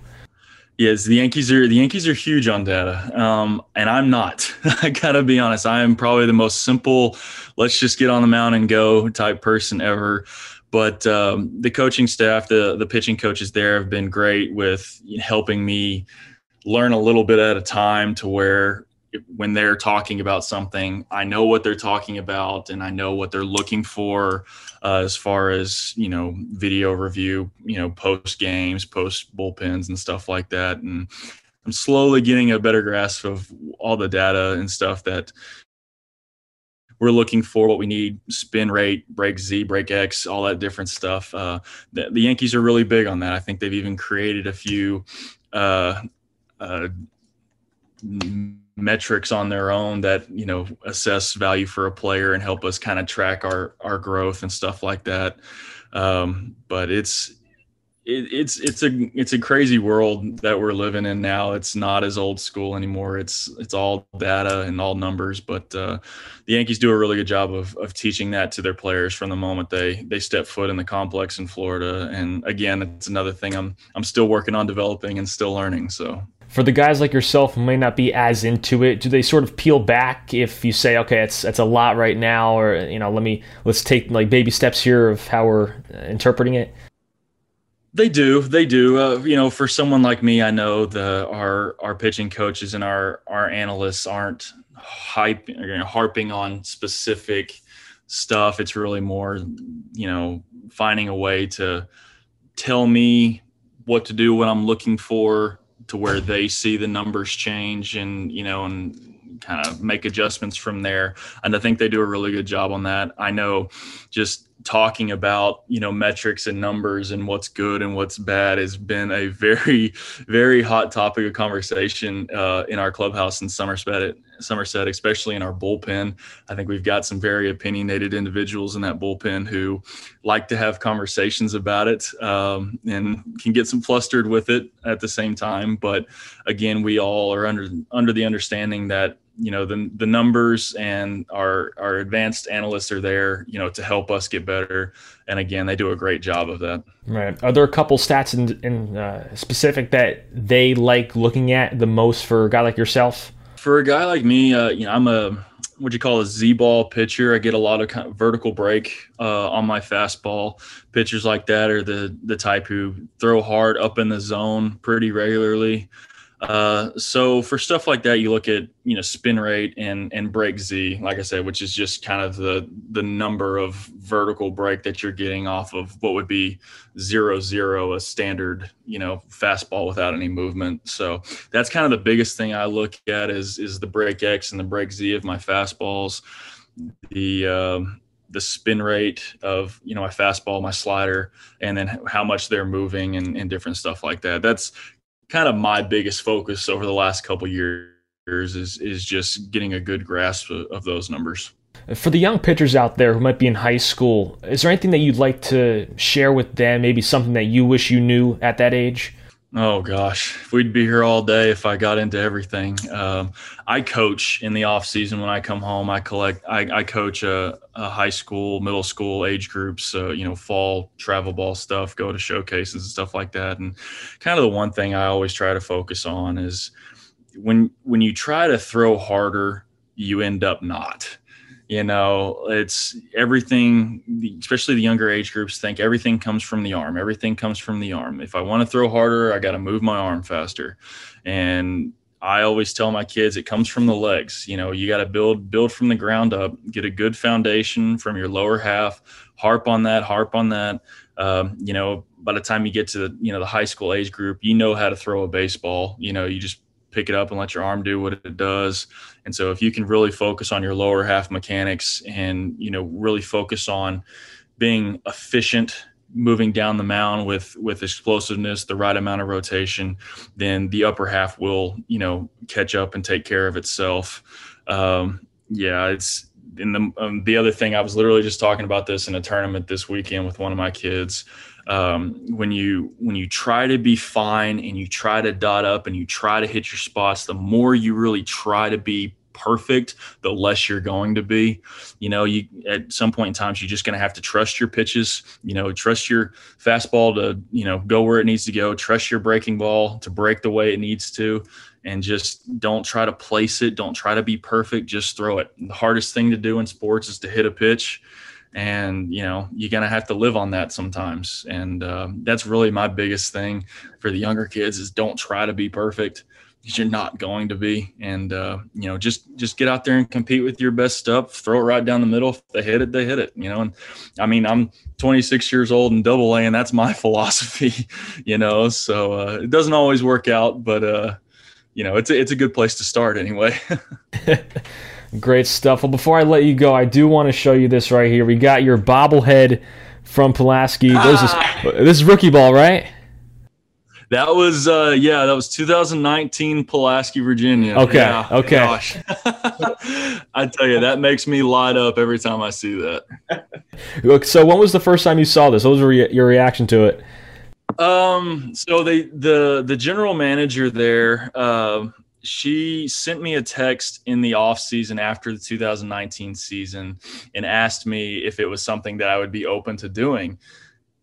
Yes, 0.81 1.03
the 1.03 1.17
Yankees 1.17 1.51
are 1.51 1.67
the 1.67 1.75
Yankees 1.75 2.07
are 2.07 2.13
huge 2.15 2.47
on 2.47 2.63
data, 2.63 3.11
um, 3.13 3.61
and 3.75 3.87
I'm 3.87 4.09
not. 4.09 4.51
I 4.81 4.89
gotta 4.89 5.21
be 5.21 5.37
honest. 5.37 5.67
I 5.67 5.83
am 5.83 5.95
probably 5.95 6.25
the 6.25 6.33
most 6.33 6.63
simple. 6.63 7.17
Let's 7.55 7.77
just 7.77 7.99
get 7.99 8.09
on 8.09 8.23
the 8.23 8.27
mound 8.27 8.55
and 8.55 8.67
go 8.67 9.07
type 9.07 9.43
person 9.43 9.79
ever. 9.79 10.25
But 10.71 11.05
um, 11.05 11.51
the 11.61 11.69
coaching 11.69 12.07
staff, 12.07 12.47
the 12.47 12.77
the 12.77 12.87
pitching 12.87 13.15
coaches 13.15 13.51
there 13.51 13.77
have 13.77 13.91
been 13.91 14.09
great 14.09 14.55
with 14.55 14.99
helping 15.21 15.63
me 15.63 16.07
learn 16.65 16.93
a 16.93 16.99
little 16.99 17.25
bit 17.25 17.37
at 17.37 17.57
a 17.57 17.61
time 17.61 18.15
to 18.15 18.27
where 18.27 18.87
when 19.35 19.53
they're 19.53 19.75
talking 19.75 20.21
about 20.21 20.45
something, 20.45 21.05
I 21.11 21.23
know 21.23 21.43
what 21.43 21.63
they're 21.63 21.75
talking 21.75 22.17
about 22.17 22.69
and 22.69 22.81
I 22.81 22.89
know 22.89 23.13
what 23.13 23.31
they're 23.31 23.43
looking 23.43 23.83
for 23.83 24.45
uh, 24.83 25.01
as 25.03 25.15
far 25.15 25.49
as, 25.49 25.93
you 25.97 26.09
know, 26.09 26.33
video 26.51 26.93
review, 26.93 27.51
you 27.65 27.77
know, 27.77 27.89
post 27.89 28.39
games, 28.39 28.85
post 28.85 29.35
bullpens 29.35 29.89
and 29.89 29.99
stuff 29.99 30.29
like 30.29 30.49
that. 30.49 30.77
And 30.77 31.07
I'm 31.65 31.71
slowly 31.71 32.21
getting 32.21 32.51
a 32.51 32.59
better 32.59 32.81
grasp 32.81 33.25
of 33.25 33.51
all 33.79 33.97
the 33.97 34.07
data 34.07 34.53
and 34.53 34.71
stuff 34.71 35.03
that 35.03 35.31
we're 36.99 37.11
looking 37.11 37.41
for, 37.41 37.67
what 37.67 37.79
we 37.79 37.87
need, 37.87 38.19
spin 38.29 38.71
rate, 38.71 39.07
break 39.09 39.39
Z, 39.39 39.63
break 39.63 39.89
X, 39.89 40.27
all 40.27 40.43
that 40.43 40.59
different 40.59 40.89
stuff. 40.89 41.33
Uh, 41.33 41.59
the, 41.91 42.09
the, 42.11 42.21
Yankees 42.21 42.53
are 42.53 42.61
really 42.61 42.83
big 42.83 43.07
on 43.07 43.19
that. 43.19 43.33
I 43.33 43.39
think 43.39 43.59
they've 43.59 43.73
even 43.73 43.97
created 43.97 44.45
a 44.45 44.53
few 44.53 45.03
uh, 45.51 46.03
uh 46.59 46.87
metrics 48.81 49.31
on 49.31 49.49
their 49.49 49.71
own 49.71 50.01
that 50.01 50.29
you 50.29 50.45
know 50.45 50.67
assess 50.85 51.33
value 51.33 51.65
for 51.65 51.85
a 51.85 51.91
player 51.91 52.33
and 52.33 52.43
help 52.43 52.63
us 52.63 52.79
kind 52.79 52.99
of 52.99 53.05
track 53.05 53.43
our 53.43 53.75
our 53.81 53.97
growth 53.97 54.43
and 54.43 54.51
stuff 54.51 54.83
like 54.83 55.03
that 55.03 55.37
Um, 55.93 56.55
but 56.67 56.89
it's 56.89 57.33
it, 58.03 58.33
it's 58.33 58.59
it's 58.59 58.81
a 58.81 58.89
it's 59.13 59.33
a 59.33 59.39
crazy 59.39 59.77
world 59.77 60.39
that 60.39 60.59
we're 60.59 60.73
living 60.73 61.05
in 61.05 61.21
now. 61.21 61.51
It's 61.51 61.75
not 61.75 62.03
as 62.03 62.17
old 62.17 62.39
school 62.39 62.75
anymore. 62.75 63.17
It's 63.19 63.47
it's 63.59 63.73
all 63.75 64.07
data 64.17 64.61
and 64.61 64.81
all 64.81 64.95
numbers. 64.95 65.39
But 65.39 65.73
uh, 65.75 65.99
the 66.45 66.53
Yankees 66.53 66.79
do 66.79 66.89
a 66.89 66.97
really 66.97 67.15
good 67.15 67.27
job 67.27 67.53
of 67.53 67.75
of 67.77 67.93
teaching 67.93 68.31
that 68.31 68.51
to 68.53 68.61
their 68.61 68.73
players 68.73 69.13
from 69.13 69.29
the 69.29 69.35
moment 69.35 69.69
they 69.69 70.03
they 70.03 70.19
step 70.19 70.47
foot 70.47 70.71
in 70.71 70.77
the 70.77 70.83
complex 70.83 71.37
in 71.37 71.47
Florida. 71.47 72.09
And 72.11 72.43
again, 72.47 72.81
it's 72.81 73.07
another 73.07 73.31
thing 73.33 73.53
I'm 73.53 73.75
I'm 73.93 74.03
still 74.03 74.27
working 74.27 74.55
on 74.55 74.65
developing 74.65 75.19
and 75.19 75.29
still 75.29 75.53
learning. 75.53 75.89
So 75.89 76.23
for 76.51 76.63
the 76.63 76.71
guys 76.73 76.99
like 76.99 77.13
yourself 77.13 77.55
who 77.55 77.63
may 77.63 77.77
not 77.77 77.95
be 77.95 78.13
as 78.13 78.43
into 78.43 78.83
it, 78.83 78.99
do 78.99 79.07
they 79.07 79.21
sort 79.21 79.41
of 79.41 79.55
peel 79.55 79.79
back 79.79 80.33
if 80.33 80.65
you 80.65 80.73
say, 80.73 80.97
okay, 80.97 81.23
it's 81.23 81.45
it's 81.45 81.59
a 81.59 81.63
lot 81.63 81.95
right 81.95 82.17
now, 82.17 82.59
or 82.59 82.75
you 82.75 82.99
know, 82.99 83.09
let 83.09 83.23
me 83.23 83.41
let's 83.63 83.81
take 83.81 84.11
like 84.11 84.29
baby 84.29 84.51
steps 84.51 84.81
here 84.81 85.07
of 85.07 85.25
how 85.27 85.45
we're 85.45 85.73
interpreting 86.07 86.55
it? 86.55 86.75
They 87.93 88.09
do, 88.09 88.41
they 88.41 88.65
do. 88.65 88.97
Uh, 88.97 89.15
you 89.19 89.37
know, 89.37 89.49
for 89.49 89.65
someone 89.65 90.01
like 90.01 90.23
me, 90.23 90.41
I 90.41 90.51
know 90.51 90.85
the 90.85 91.25
our 91.29 91.77
our 91.79 91.95
pitching 91.95 92.29
coaches 92.29 92.73
and 92.73 92.83
our 92.83 93.21
our 93.27 93.49
analysts 93.49 94.05
aren't 94.05 94.51
hype 94.75 95.47
you 95.47 95.55
know, 95.55 95.85
harping 95.85 96.33
on 96.33 96.65
specific 96.65 97.61
stuff. 98.07 98.59
It's 98.59 98.75
really 98.75 98.99
more, 98.99 99.39
you 99.93 100.07
know, 100.07 100.43
finding 100.69 101.07
a 101.07 101.15
way 101.15 101.47
to 101.47 101.87
tell 102.57 102.87
me 102.87 103.41
what 103.85 104.03
to 104.05 104.13
do, 104.13 104.35
what 104.35 104.49
I'm 104.49 104.65
looking 104.65 104.97
for, 104.97 105.60
to 105.91 105.97
where 105.97 106.21
they 106.21 106.47
see 106.47 106.77
the 106.77 106.87
numbers 106.87 107.29
change, 107.29 107.97
and 107.97 108.31
you 108.31 108.45
know, 108.45 108.63
and 108.63 109.39
kind 109.41 109.67
of 109.67 109.83
make 109.83 110.05
adjustments 110.05 110.55
from 110.55 110.81
there. 110.81 111.15
And 111.43 111.53
I 111.53 111.59
think 111.59 111.79
they 111.79 111.89
do 111.89 111.99
a 111.99 112.05
really 112.05 112.31
good 112.31 112.45
job 112.45 112.71
on 112.71 112.83
that. 112.83 113.11
I 113.17 113.31
know, 113.31 113.67
just 114.09 114.47
talking 114.63 115.11
about 115.11 115.63
you 115.67 115.79
know 115.79 115.91
metrics 115.91 116.47
and 116.47 116.59
numbers 116.59 117.11
and 117.11 117.27
what's 117.27 117.47
good 117.47 117.81
and 117.81 117.95
what's 117.95 118.17
bad 118.17 118.57
has 118.57 118.77
been 118.77 119.11
a 119.11 119.27
very 119.27 119.93
very 120.27 120.61
hot 120.61 120.91
topic 120.91 121.25
of 121.25 121.33
conversation 121.33 122.27
uh, 122.33 122.63
in 122.67 122.79
our 122.79 122.91
clubhouse 122.91 123.41
in 123.41 123.49
Somerset 123.49 124.15
Somerset 124.39 124.87
especially 124.87 125.35
in 125.35 125.41
our 125.41 125.53
bullpen. 125.53 126.15
I 126.49 126.55
think 126.55 126.67
we've 126.67 126.83
got 126.83 127.05
some 127.05 127.19
very 127.19 127.49
opinionated 127.49 128.13
individuals 128.13 128.75
in 128.75 128.81
that 128.81 128.99
bullpen 128.99 129.47
who 129.47 129.81
like 130.23 130.47
to 130.49 130.57
have 130.57 130.79
conversations 130.79 131.53
about 131.53 131.87
it 131.87 132.07
um, 132.21 132.79
and 132.87 133.23
can 133.39 133.53
get 133.53 133.67
some 133.67 133.81
flustered 133.81 134.27
with 134.27 134.49
it 134.49 134.71
at 134.85 134.99
the 134.99 135.07
same 135.07 135.35
time. 135.35 135.75
But 135.75 136.07
again 136.45 136.81
we 136.81 136.99
all 136.99 137.33
are 137.33 137.47
under 137.47 137.67
under 137.91 138.13
the 138.13 138.25
understanding 138.25 138.87
that 138.89 139.17
you 139.37 139.51
know 139.51 139.65
the 139.65 139.89
the 139.95 140.05
numbers 140.05 140.73
and 140.75 141.25
our 141.31 141.71
our 141.77 141.97
advanced 141.97 142.47
analysts 142.49 142.91
are 142.91 143.01
there 143.01 143.45
you 143.47 143.57
know 143.57 143.69
to 143.69 143.83
help 143.83 144.11
us 144.11 144.27
get 144.27 144.45
better. 144.45 144.93
And 145.27 145.39
again 145.39 145.65
they 145.65 145.75
do 145.75 145.91
a 145.91 145.95
great 145.95 146.21
job 146.21 146.49
of 146.49 146.59
that. 146.59 146.83
Right. 147.07 147.41
Are 147.43 147.51
there 147.51 147.63
a 147.63 147.67
couple 147.67 147.97
stats 147.97 148.33
in, 148.33 148.59
in 148.63 148.97
uh, 148.97 149.33
specific 149.35 149.91
that 149.91 150.25
they 150.33 150.75
like 150.75 151.15
looking 151.15 151.51
at 151.51 151.79
the 151.79 151.87
most 151.87 152.25
for 152.25 152.45
a 152.45 152.49
guy 152.49 152.61
like 152.61 152.77
yourself? 152.77 153.31
For 153.55 153.79
a 153.79 153.83
guy 153.83 154.05
like 154.05 154.23
me 154.25 154.53
uh, 154.53 154.69
you 154.69 154.85
know 154.85 154.91
i'm 154.91 155.07
a 155.07 155.45
what 155.81 155.93
you 155.93 155.99
call 155.99 156.21
a 156.21 156.25
z-ball 156.25 156.85
pitcher. 156.85 157.33
I 157.33 157.39
get 157.39 157.55
a 157.55 157.57
lot 157.57 157.81
of, 157.81 157.87
kind 157.87 158.07
of 158.07 158.15
vertical 158.15 158.51
break 158.51 159.07
uh, 159.19 159.49
on 159.49 159.65
my 159.65 159.79
fastball. 159.79 160.61
Pitchers 160.91 161.25
like 161.25 161.47
that 161.47 161.71
are 161.71 161.81
the 161.81 162.15
the 162.23 162.37
type 162.37 162.67
who 162.67 162.95
throw 163.19 163.41
hard 163.41 163.77
up 163.77 163.97
in 163.97 164.07
the 164.07 164.19
zone 164.19 164.77
pretty 164.83 165.11
regularly 165.11 165.89
uh, 166.41 166.89
so 166.97 167.43
for 167.43 167.59
stuff 167.59 167.85
like 167.85 168.01
that, 168.01 168.19
you 168.19 168.31
look 168.31 168.47
at 168.47 168.63
you 168.83 168.95
know 168.95 169.01
spin 169.01 169.39
rate 169.39 169.75
and 169.77 170.11
and 170.11 170.31
break 170.31 170.57
Z, 170.57 170.99
like 171.01 171.19
I 171.19 171.21
said, 171.21 171.45
which 171.45 171.61
is 171.61 171.71
just 171.71 172.03
kind 172.03 172.23
of 172.23 172.35
the 172.35 172.67
the 172.89 173.03
number 173.03 173.57
of 173.57 173.75
vertical 173.75 174.49
break 174.49 174.81
that 174.83 175.03
you're 175.03 175.11
getting 175.11 175.45
off 175.45 175.73
of 175.75 175.95
what 176.01 176.13
would 176.13 176.27
be 176.27 176.59
zero 176.97 177.39
zero, 177.39 177.93
a 177.93 177.99
standard 177.99 178.71
you 178.85 178.97
know 178.97 179.21
fastball 179.29 179.87
without 179.87 180.15
any 180.15 180.27
movement. 180.27 180.89
So 180.89 181.21
that's 181.51 181.69
kind 181.69 181.85
of 181.85 181.91
the 181.91 182.03
biggest 182.03 182.37
thing 182.37 182.55
I 182.55 182.65
look 182.65 182.99
at 183.07 183.29
is 183.29 183.59
is 183.59 183.79
the 183.79 183.87
break 183.87 184.23
X 184.23 184.51
and 184.51 184.59
the 184.59 184.63
break 184.63 184.91
Z 184.91 185.13
of 185.13 185.23
my 185.23 185.37
fastballs, 185.37 186.23
the 187.11 187.47
um, 187.47 188.01
the 188.31 188.41
spin 188.41 188.81
rate 188.81 189.35
of 189.43 189.79
you 189.83 189.93
know 189.93 190.01
my 190.01 190.09
fastball, 190.09 190.59
my 190.59 190.71
slider, 190.71 191.33
and 191.59 191.77
then 191.77 191.99
how 192.07 192.23
much 192.23 192.49
they're 192.49 192.65
moving 192.65 193.15
and, 193.15 193.37
and 193.37 193.47
different 193.47 193.77
stuff 193.77 194.03
like 194.03 194.21
that. 194.21 194.41
That's 194.41 194.71
kind 195.31 195.47
of 195.47 195.55
my 195.55 195.81
biggest 195.81 196.21
focus 196.21 196.67
over 196.67 196.85
the 196.85 196.93
last 196.93 197.23
couple 197.23 197.47
years 197.47 197.87
is 198.27 198.77
is 198.79 199.03
just 199.03 199.49
getting 199.49 199.73
a 199.73 199.79
good 199.79 200.05
grasp 200.05 200.51
of, 200.51 200.67
of 200.67 200.83
those 200.83 201.09
numbers. 201.09 201.51
For 201.95 202.09
the 202.09 202.19
young 202.19 202.37
pitchers 202.37 202.75
out 202.75 202.97
there 202.97 203.13
who 203.13 203.19
might 203.19 203.39
be 203.39 203.47
in 203.47 203.55
high 203.55 203.77
school, 203.77 204.37
is 204.43 204.61
there 204.61 204.69
anything 204.69 204.91
that 204.91 204.99
you'd 204.99 205.17
like 205.17 205.41
to 205.43 205.87
share 205.95 206.31
with 206.31 206.55
them? 206.55 206.81
Maybe 206.81 207.01
something 207.01 207.33
that 207.33 207.45
you 207.45 207.65
wish 207.65 207.89
you 207.89 207.99
knew 207.99 208.37
at 208.41 208.57
that 208.57 208.73
age? 208.73 209.15
Oh 209.53 209.81
gosh, 209.81 210.49
we'd 210.53 210.71
be 210.71 210.83
here 210.83 211.03
all 211.03 211.21
day 211.21 211.49
if 211.49 211.65
I 211.65 211.75
got 211.75 211.97
into 211.97 212.17
everything. 212.17 212.77
Um, 212.89 213.33
I 213.67 213.81
coach 213.81 214.41
in 214.41 214.53
the 214.53 214.63
off 214.63 214.85
season 214.85 215.19
when 215.19 215.29
I 215.29 215.41
come 215.41 215.59
home. 215.59 215.89
I 215.89 215.99
collect. 215.99 216.45
I, 216.47 216.69
I 216.71 216.83
coach 216.83 217.21
a, 217.23 217.59
a, 217.75 217.89
high 217.89 218.11
school, 218.11 218.61
middle 218.61 218.81
school 218.81 219.25
age 219.25 219.49
groups. 219.49 219.83
So 219.83 220.11
you 220.11 220.23
know, 220.23 220.37
fall 220.37 220.93
travel 220.97 221.33
ball 221.33 221.53
stuff, 221.53 221.97
go 221.97 222.13
to 222.13 222.17
showcases 222.17 222.75
and 222.75 222.83
stuff 222.83 223.13
like 223.13 223.33
that. 223.33 223.59
And 223.59 223.75
kind 224.21 224.39
of 224.39 224.43
the 224.43 224.55
one 224.55 224.71
thing 224.71 224.95
I 224.95 225.07
always 225.07 225.33
try 225.33 225.53
to 225.53 225.59
focus 225.59 226.05
on 226.05 226.37
is 226.37 226.71
when 227.35 227.71
when 227.83 227.99
you 227.99 228.13
try 228.13 228.47
to 228.47 228.57
throw 228.57 228.97
harder, 228.97 229.65
you 229.95 230.21
end 230.21 230.45
up 230.45 230.63
not 230.63 231.17
you 231.71 231.85
know 231.85 232.47
it's 232.49 232.97
everything 233.15 234.03
especially 234.41 234.75
the 234.75 234.81
younger 234.81 235.09
age 235.09 235.31
groups 235.31 235.57
think 235.57 235.79
everything 235.79 236.19
comes 236.19 236.43
from 236.43 236.63
the 236.63 236.73
arm. 236.73 236.97
Everything 236.97 237.33
comes 237.33 237.57
from 237.57 237.79
the 237.79 237.93
arm. 237.93 238.19
If 238.19 238.35
i 238.35 238.41
want 238.41 238.61
to 238.61 238.65
throw 238.65 238.89
harder 238.89 239.33
i 239.33 239.39
got 239.39 239.51
to 239.51 239.59
move 239.59 239.81
my 239.81 239.97
arm 239.97 240.21
faster. 240.21 240.77
And 241.23 241.93
i 242.21 242.41
always 242.41 242.73
tell 242.73 242.91
my 242.91 243.05
kids 243.05 243.37
it 243.37 243.43
comes 243.43 243.69
from 243.69 243.85
the 243.85 243.95
legs. 243.95 244.45
You 244.49 244.57
know 244.57 244.73
you 244.73 244.85
got 244.89 244.97
to 244.97 245.05
build 245.05 245.49
build 245.49 245.71
from 245.71 245.87
the 245.87 245.95
ground 245.95 246.33
up 246.33 246.53
get 246.71 246.83
a 246.83 246.89
good 246.89 247.15
foundation 247.15 247.97
from 247.97 248.17
your 248.17 248.27
lower 248.27 248.57
half 248.57 249.01
harp 249.37 249.69
on 249.69 249.83
that 249.83 250.03
harp 250.03 250.35
on 250.35 250.49
that. 250.49 250.81
Um, 251.15 251.55
you 251.57 251.71
know 251.71 252.03
by 252.19 252.33
the 252.33 252.41
time 252.41 252.65
you 252.65 252.73
get 252.73 252.89
to 252.89 252.97
the 252.97 253.17
you 253.21 253.31
know 253.31 253.39
the 253.39 253.45
high 253.45 253.63
school 253.63 253.93
age 253.93 254.11
group 254.11 254.39
you 254.41 254.55
know 254.55 254.75
how 254.75 254.89
to 254.89 254.95
throw 254.97 255.23
a 255.23 255.27
baseball. 255.29 255.95
You 255.99 256.11
know 256.11 256.25
you 256.25 256.41
just 256.41 256.59
pick 256.91 257.09
it 257.09 257.15
up 257.15 257.31
and 257.31 257.39
let 257.39 257.53
your 257.53 257.63
arm 257.63 257.83
do 257.83 257.99
what 257.99 258.13
it 258.13 258.37
does. 258.37 258.87
And 259.25 259.33
so 259.33 259.51
if 259.51 259.61
you 259.61 259.71
can 259.71 259.85
really 259.85 260.11
focus 260.11 260.51
on 260.51 260.63
your 260.63 260.75
lower 260.75 261.03
half 261.03 261.31
mechanics 261.31 262.01
and, 262.07 262.55
you 262.57 262.71
know, 262.71 262.83
really 262.83 263.21
focus 263.21 263.67
on 263.67 264.03
being 264.57 265.01
efficient 265.05 265.85
moving 266.13 266.51
down 266.51 266.77
the 266.77 266.83
mound 266.83 267.25
with 267.25 267.55
with 267.57 267.83
explosiveness 267.83 268.65
the 268.65 268.75
right 268.75 268.97
amount 268.97 269.21
of 269.21 269.27
rotation 269.27 269.95
then 270.35 270.67
the 270.69 270.83
upper 270.83 271.05
half 271.05 271.39
will 271.39 271.75
you 271.87 271.97
know 271.97 272.29
catch 272.47 272.75
up 272.75 272.95
and 272.95 273.05
take 273.05 273.23
care 273.23 273.47
of 273.47 273.55
itself 273.55 274.21
um, 274.67 275.25
yeah 275.49 275.87
it's 275.87 276.29
in 276.57 276.73
the 276.73 276.91
um, 276.97 277.23
the 277.23 277.37
other 277.37 277.51
thing 277.51 277.75
i 277.75 277.81
was 277.81 277.95
literally 277.95 278.21
just 278.21 278.39
talking 278.39 278.65
about 278.65 278.85
this 278.85 279.07
in 279.07 279.15
a 279.15 279.21
tournament 279.21 279.67
this 279.67 279.87
weekend 279.87 280.25
with 280.25 280.37
one 280.37 280.51
of 280.51 280.57
my 280.57 280.69
kids 280.69 281.25
um, 281.67 282.35
when 282.35 282.51
you 282.51 282.93
when 282.99 283.15
you 283.15 283.27
try 283.27 283.67
to 283.67 283.77
be 283.77 283.95
fine 283.95 284.59
and 284.59 284.77
you 284.77 284.87
try 284.87 285.21
to 285.21 285.31
dot 285.31 285.65
up 285.65 285.87
and 285.87 285.95
you 285.95 286.05
try 286.05 286.39
to 286.39 286.47
hit 286.47 286.71
your 286.71 286.79
spots 286.79 287.25
the 287.25 287.33
more 287.33 287.75
you 287.75 287.93
really 287.93 288.23
try 288.23 288.69
to 288.69 288.77
be 288.77 289.15
perfect 289.33 289.95
the 290.21 290.31
less 290.31 290.67
you're 290.69 290.81
going 290.81 291.15
to 291.15 291.21
be. 291.21 291.61
You 291.99 292.09
know 292.09 292.25
you 292.25 292.47
at 292.67 292.91
some 292.91 293.11
point 293.11 293.29
in 293.29 293.33
times 293.33 293.61
you're 293.61 293.69
just 293.69 293.85
going 293.85 293.93
to 293.93 293.99
have 293.99 294.13
to 294.13 294.21
trust 294.21 294.59
your 294.59 294.69
pitches 294.69 295.23
you 295.43 295.53
know 295.53 295.71
trust 295.71 296.09
your 296.09 296.33
fastball 296.59 297.15
to 297.15 297.41
you 297.51 297.65
know 297.65 297.79
go 297.79 298.03
where 298.03 298.19
it 298.19 298.25
needs 298.25 298.45
to 298.45 298.51
go 298.51 298.75
trust 298.75 299.11
your 299.11 299.19
breaking 299.19 299.57
ball 299.57 299.99
to 299.99 300.09
break 300.09 300.41
the 300.41 300.51
way 300.51 300.73
it 300.73 300.79
needs 300.79 301.11
to 301.11 301.43
and 301.83 302.03
just 302.03 302.59
don't 302.59 302.83
try 302.83 303.05
to 303.05 303.13
place 303.13 303.61
it 303.61 303.75
don't 303.75 303.93
try 303.93 304.13
to 304.13 304.23
be 304.23 304.37
perfect 304.37 304.87
just 304.87 305.17
throw 305.17 305.37
it. 305.39 305.51
The 305.57 305.73
hardest 305.73 306.13
thing 306.13 306.31
to 306.31 306.37
do 306.37 306.59
in 306.59 306.65
sports 306.65 307.07
is 307.09 307.19
to 307.19 307.29
hit 307.29 307.45
a 307.45 307.51
pitch 307.51 308.01
and 308.53 309.13
you 309.13 309.23
know 309.23 309.47
you're 309.53 309.69
gonna 309.69 309.87
have 309.87 310.07
to 310.07 310.13
live 310.13 310.35
on 310.35 310.51
that 310.51 310.71
sometimes. 310.71 311.45
And 311.49 311.83
uh, 311.83 312.09
that's 312.23 312.45
really 312.45 312.71
my 312.71 312.87
biggest 312.87 313.33
thing 313.33 313.65
for 313.99 314.11
the 314.11 314.17
younger 314.17 314.45
kids 314.45 314.79
is 314.79 314.91
don't 314.91 315.17
try 315.17 315.45
to 315.45 315.53
be 315.53 315.69
perfect. 315.69 316.23
Because 316.61 316.77
you're 316.77 316.87
not 316.87 317.17
going 317.17 317.49
to 317.49 317.55
be. 317.55 317.95
And 317.99 318.31
uh, 318.31 318.59
you 318.75 318.87
know 318.87 318.95
just 318.95 319.35
just 319.35 319.57
get 319.57 319.67
out 319.67 319.83
there 319.83 319.97
and 319.97 320.09
compete 320.09 320.43
with 320.43 320.61
your 320.61 320.69
best 320.69 320.97
stuff. 320.97 321.33
Throw 321.33 321.57
it 321.57 321.63
right 321.63 321.83
down 321.83 322.01
the 322.01 322.07
middle. 322.07 322.29
If 322.29 322.47
they 322.49 322.61
hit 322.61 322.83
it 322.83 322.91
they 322.91 323.03
hit 323.03 323.17
it 323.17 323.33
you 323.35 323.49
know? 323.49 323.61
And 323.61 323.73
i 324.19 324.27
mean 324.27 324.45
i'm 324.45 324.71
26 324.99 325.51
years 325.51 325.71
old 325.71 325.91
and 325.91 326.03
double 326.03 326.35
a 326.35 326.41
and 326.41 326.53
that's 326.53 326.71
my 326.71 326.93
philosophy 327.03 327.87
you 328.25 328.37
know? 328.37 328.69
So 328.69 329.13
uh, 329.13 329.39
it 329.41 329.49
doesn't 329.49 329.73
always 329.73 330.03
work 330.03 330.27
out 330.27 330.63
but 330.63 330.83
uh, 330.83 331.15
you 331.73 331.83
know 331.83 331.95
it's 331.95 332.11
a, 332.11 332.19
it's 332.19 332.31
a 332.31 332.35
good 332.35 332.53
place 332.53 332.75
to 332.75 332.83
start 332.83 333.17
anyway 333.17 333.57
Great 335.19 335.45
stuff. 335.47 335.83
Well, 335.83 335.91
before 335.91 336.17
I 336.17 336.23
let 336.23 336.45
you 336.45 336.55
go, 336.55 336.73
I 336.73 336.85
do 336.85 337.07
want 337.07 337.27
to 337.27 337.33
show 337.33 337.53
you 337.53 337.67
this 337.67 337.91
right 337.91 338.09
here. 338.09 338.23
We 338.23 338.35
got 338.35 338.63
your 338.63 338.77
bobblehead 338.77 339.61
from 340.03 340.33
Pulaski. 340.33 340.91
Ah. 340.95 341.63
Is, 341.63 341.73
this 341.73 341.97
is 341.97 342.03
rookie 342.03 342.29
ball, 342.29 342.53
right? 342.53 342.87
That 344.11 344.35
was 344.35 344.67
uh 344.67 344.93
yeah, 344.97 345.25
that 345.25 345.31
was 345.31 345.47
2019 345.47 346.65
Pulaski, 346.65 347.21
Virginia. 347.21 347.75
Okay. 347.75 347.99
Yeah, 347.99 348.27
okay. 348.29 348.57
I 350.35 350.47
tell 350.47 350.67
you, 350.67 350.81
that 350.81 350.99
makes 350.99 351.27
me 351.27 351.41
light 351.41 351.77
up 351.77 351.97
every 351.97 352.19
time 352.19 352.41
I 352.41 352.49
see 352.49 352.75
that. 352.75 353.05
Look, 354.03 354.25
so 354.25 354.45
when 354.45 354.59
was 354.59 354.73
the 354.73 354.81
first 354.81 355.05
time 355.05 355.17
you 355.17 355.23
saw 355.23 355.49
this? 355.49 355.63
What 355.63 355.71
was 355.71 355.81
re- 355.81 356.11
your 356.11 356.27
reaction 356.27 356.67
to 356.67 356.83
it? 356.83 357.01
Um, 357.79 358.53
so 358.53 358.83
they 358.83 359.03
the 359.03 359.63
the 359.65 359.77
general 359.77 360.13
manager 360.13 360.69
there, 360.69 361.31
uh, 361.33 361.87
she 362.23 362.87
sent 362.87 363.21
me 363.21 363.35
a 363.35 363.41
text 363.41 364.01
in 364.05 364.21
the 364.21 364.33
off 364.35 364.59
season 364.59 364.99
after 364.99 365.33
the 365.33 365.39
2019 365.39 366.35
season 366.35 366.99
and 367.33 367.45
asked 367.45 367.85
me 367.85 368.17
if 368.17 368.39
it 368.39 368.45
was 368.45 368.61
something 368.61 368.97
that 368.97 369.09
I 369.09 369.17
would 369.17 369.31
be 369.31 369.45
open 369.45 369.77
to 369.77 369.89
doing. 369.89 370.37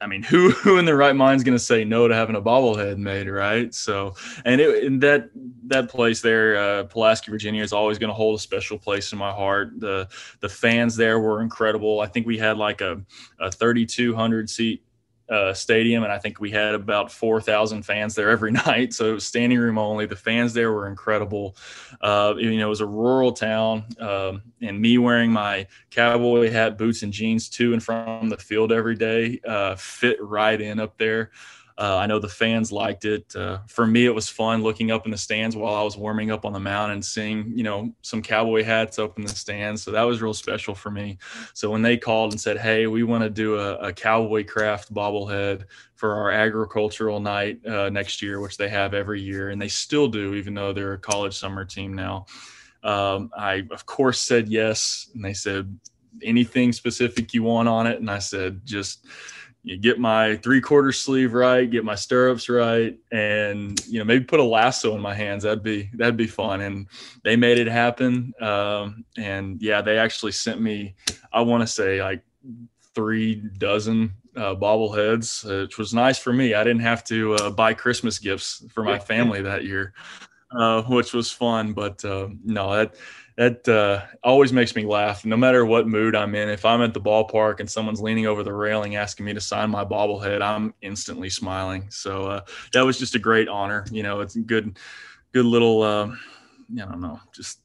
I 0.01 0.07
mean, 0.07 0.23
who 0.23 0.51
who 0.63 0.79
in 0.79 0.85
their 0.85 0.97
right 0.97 1.17
mind 1.17 1.39
is 1.39 1.45
going 1.45 1.59
to 1.59 1.65
say 1.65 1.85
no 1.85 2.07
to 2.07 2.15
having 2.15 2.37
a 2.37 2.43
bobblehead 2.43 2.99
made, 2.99 3.29
right? 3.29 3.75
So, 3.75 4.15
and, 4.45 4.61
it, 4.61 4.85
and 4.85 5.01
that 5.03 5.31
that 5.67 5.89
place 5.89 6.21
there, 6.21 6.57
uh, 6.57 6.85
Pulaski, 6.85 7.31
Virginia, 7.31 7.63
is 7.63 7.73
always 7.73 7.99
going 7.99 8.09
to 8.09 8.15
hold 8.15 8.37
a 8.37 8.43
special 8.43 8.79
place 8.79 9.13
in 9.13 9.19
my 9.19 9.33
heart. 9.33 9.81
the 9.81 10.09
The 10.41 10.49
fans 10.49 10.97
there 10.97 11.19
were 11.19 11.43
incredible. 11.43 12.01
I 12.01 12.07
think 12.07 12.27
we 12.27 12.39
had 12.39 12.57
like 12.59 12.81
a 12.81 13.03
a 13.41 13.51
3,200 13.51 14.49
seat 14.49 14.83
uh, 15.31 15.53
stadium, 15.53 16.03
and 16.05 16.13
I 16.13 16.19
think 16.19 16.41
we 16.41 16.51
had 16.51 16.75
about 16.75 17.13
four 17.13 17.41
thousand 17.41 17.83
fans 17.83 18.15
there 18.15 18.31
every 18.31 18.53
night. 18.67 18.95
So 18.95 19.11
it 19.11 19.13
was 19.13 19.27
standing 19.27 19.59
room 19.59 19.79
only. 19.79 20.07
The 20.07 20.17
fans 20.17 20.55
there 20.55 20.73
were 20.73 20.87
incredible. 20.87 21.57
Uh, 22.01 22.35
you 22.39 22.59
know, 22.59 22.67
it 22.67 22.71
was 22.71 22.81
a 22.81 22.87
rural 22.87 23.33
town, 23.33 23.85
um, 24.01 24.43
and 24.63 24.81
me 24.81 24.99
wearing 24.99 25.31
my 25.31 25.67
cowboy 25.91 26.51
hat, 26.51 26.79
boots, 26.79 27.03
and 27.03 27.13
jeans 27.13 27.49
to 27.51 27.73
and 27.73 27.83
from 27.83 28.29
the 28.29 28.37
field 28.37 28.73
every 28.73 28.95
day 28.95 29.41
uh, 29.47 29.75
fit 29.75 30.17
right 30.21 30.61
in 30.61 30.81
up 30.81 30.97
there. 30.99 31.31
Uh, 31.79 31.97
I 31.97 32.07
know 32.07 32.19
the 32.19 32.29
fans 32.29 32.73
liked 32.73 33.05
it. 33.05 33.37
Uh, 33.37 33.59
for 33.69 33.87
me, 33.87 34.05
it 34.05 34.15
was 34.15 34.29
fun 34.29 34.65
looking 34.65 34.91
up 34.91 35.05
in 35.05 35.13
the 35.13 35.17
stands 35.17 35.55
while 35.55 35.77
I 35.77 35.83
was 35.83 35.97
warming 35.97 36.33
up 36.33 36.45
on 36.45 36.53
the 36.53 36.59
mound 36.59 36.91
and 36.91 37.05
seeing, 37.05 37.53
you 37.55 37.63
know, 37.63 37.95
some 38.03 38.21
cowboy 38.21 38.65
hats 38.65 38.99
up 38.99 39.17
in 39.17 39.25
the 39.25 39.31
stands. 39.31 39.85
So 39.85 39.93
that 39.93 40.03
was 40.03 40.21
real 40.21 40.35
special 40.35 40.75
for 40.75 40.91
me. 40.91 41.19
So 41.55 41.71
when 41.71 41.83
they 41.83 41.97
called 41.97 42.33
and 42.33 42.41
said, 42.41 42.59
"Hey, 42.59 42.89
we 42.89 43.05
want 43.05 43.23
to 43.23 43.31
do 43.31 43.61
a, 43.61 43.77
a 43.77 43.93
cowboy 43.93 44.45
craft 44.45 44.93
bobblehead 44.93 45.67
for 45.95 46.17
our 46.17 46.33
agricultural 46.33 47.21
night 47.21 47.65
uh, 47.65 47.91
next 47.91 48.23
year," 48.23 48.41
which 48.41 48.57
they 48.57 48.69
have 48.69 48.93
every 48.93 49.23
year, 49.23 49.51
and 49.51 49.63
they 49.63 49.69
still 49.69 50.09
do, 50.09 50.35
even 50.35 50.55
though 50.55 50.73
they're 50.73 50.95
a 50.95 50.99
college 50.99 51.39
summer 51.39 51.65
team 51.65 51.95
now. 51.95 52.27
Um, 52.83 53.31
I 53.39 53.69
of 53.71 53.87
course 53.87 54.21
said 54.21 54.49
yes, 54.49 55.11
and 55.15 55.25
they 55.25 55.35
said, 55.35 55.79
"Anything 56.25 56.73
specific 56.73 57.33
you 57.35 57.45
want 57.45 57.69
on 57.69 57.87
it?" 57.87 58.01
And 58.01 58.11
I 58.11 58.19
said, 58.19 58.63
"Just." 58.65 59.07
You 59.63 59.77
get 59.77 59.99
my 59.99 60.37
three 60.37 60.61
quarter 60.61 60.93
sleeve 60.93 61.35
right, 61.35 61.71
get 61.71 61.85
my 61.85 61.95
stirrups 61.95 62.49
right, 62.49 62.97
and 63.11 63.85
you 63.87 63.99
know 63.99 64.05
maybe 64.05 64.25
put 64.25 64.41
a 64.41 64.45
lasso 64.45 64.95
in 64.95 65.01
my 65.01 65.15
hands. 65.15 65.43
That'd 65.43 65.63
be 65.63 65.91
that'd 65.95 66.17
be 66.17 66.27
fun. 66.27 66.61
And 66.61 66.87
they 67.25 67.37
made 67.37 67.59
it 67.59 67.67
happen. 67.67 68.33
Um, 68.41 69.05
and 69.17 69.61
yeah, 69.61 69.83
they 69.83 69.99
actually 69.99 70.33
sent 70.33 70.61
me. 70.61 70.95
I 71.33 71.43
want 71.43 71.63
to 71.63 71.67
say 71.67 72.03
like 72.03 72.23
three 72.95 73.43
dozen 73.59 74.15
uh, 74.37 74.55
bobbleheads, 74.55 75.45
which 75.63 75.79
was 75.79 75.93
nice 75.93 76.19
for 76.19 76.33
me. 76.33 76.55
I 76.55 76.65
didn't 76.65 76.83
have 76.83 77.05
to 77.05 77.35
uh, 77.35 77.51
buy 77.51 77.75
Christmas 77.75 78.19
gifts 78.19 78.65
for 78.73 78.83
my 78.83 78.99
family 78.99 79.43
that 79.43 79.65
year, 79.65 79.93
uh, 80.57 80.83
which 80.83 81.13
was 81.13 81.31
fun. 81.31 81.73
But 81.73 82.05
uh, 82.05 82.29
no, 82.45 82.75
that 82.75 82.95
that 83.39 83.69
uh, 83.69 84.05
always 84.25 84.53
makes 84.53 84.75
me 84.75 84.85
laugh. 84.85 85.25
No 85.25 85.37
matter 85.37 85.65
what 85.65 85.87
mood 85.87 86.17
i'm 86.17 86.35
in 86.35 86.49
if 86.49 86.65
i'm 86.65 86.83
at 86.83 86.93
the 86.93 87.01
ballpark 87.01 87.61
and 87.61 87.71
someone's 87.71 88.03
leaning 88.03 88.27
over 88.27 88.43
the 88.43 88.53
railing 88.53 88.97
asking 88.97 89.25
me 89.25 89.33
to 89.33 89.41
sign 89.41 89.71
my 89.71 89.85
bobblehead 89.85 90.43
i'm 90.43 90.75
instantly 90.83 91.31
smiling. 91.31 91.87
So 91.89 92.27
uh, 92.27 92.41
that 92.75 92.83
was 92.83 92.99
just 92.99 93.15
a 93.15 93.19
great 93.19 93.49
honor. 93.49 93.87
You 93.91 94.03
know 94.03 94.21
it's 94.21 94.37
a 94.37 94.41
good 94.41 94.79
good 95.33 95.47
little 95.47 95.83
uh, 95.83 96.09
i 96.09 96.85
don't 96.85 97.01
know 97.01 97.21
just 97.33 97.61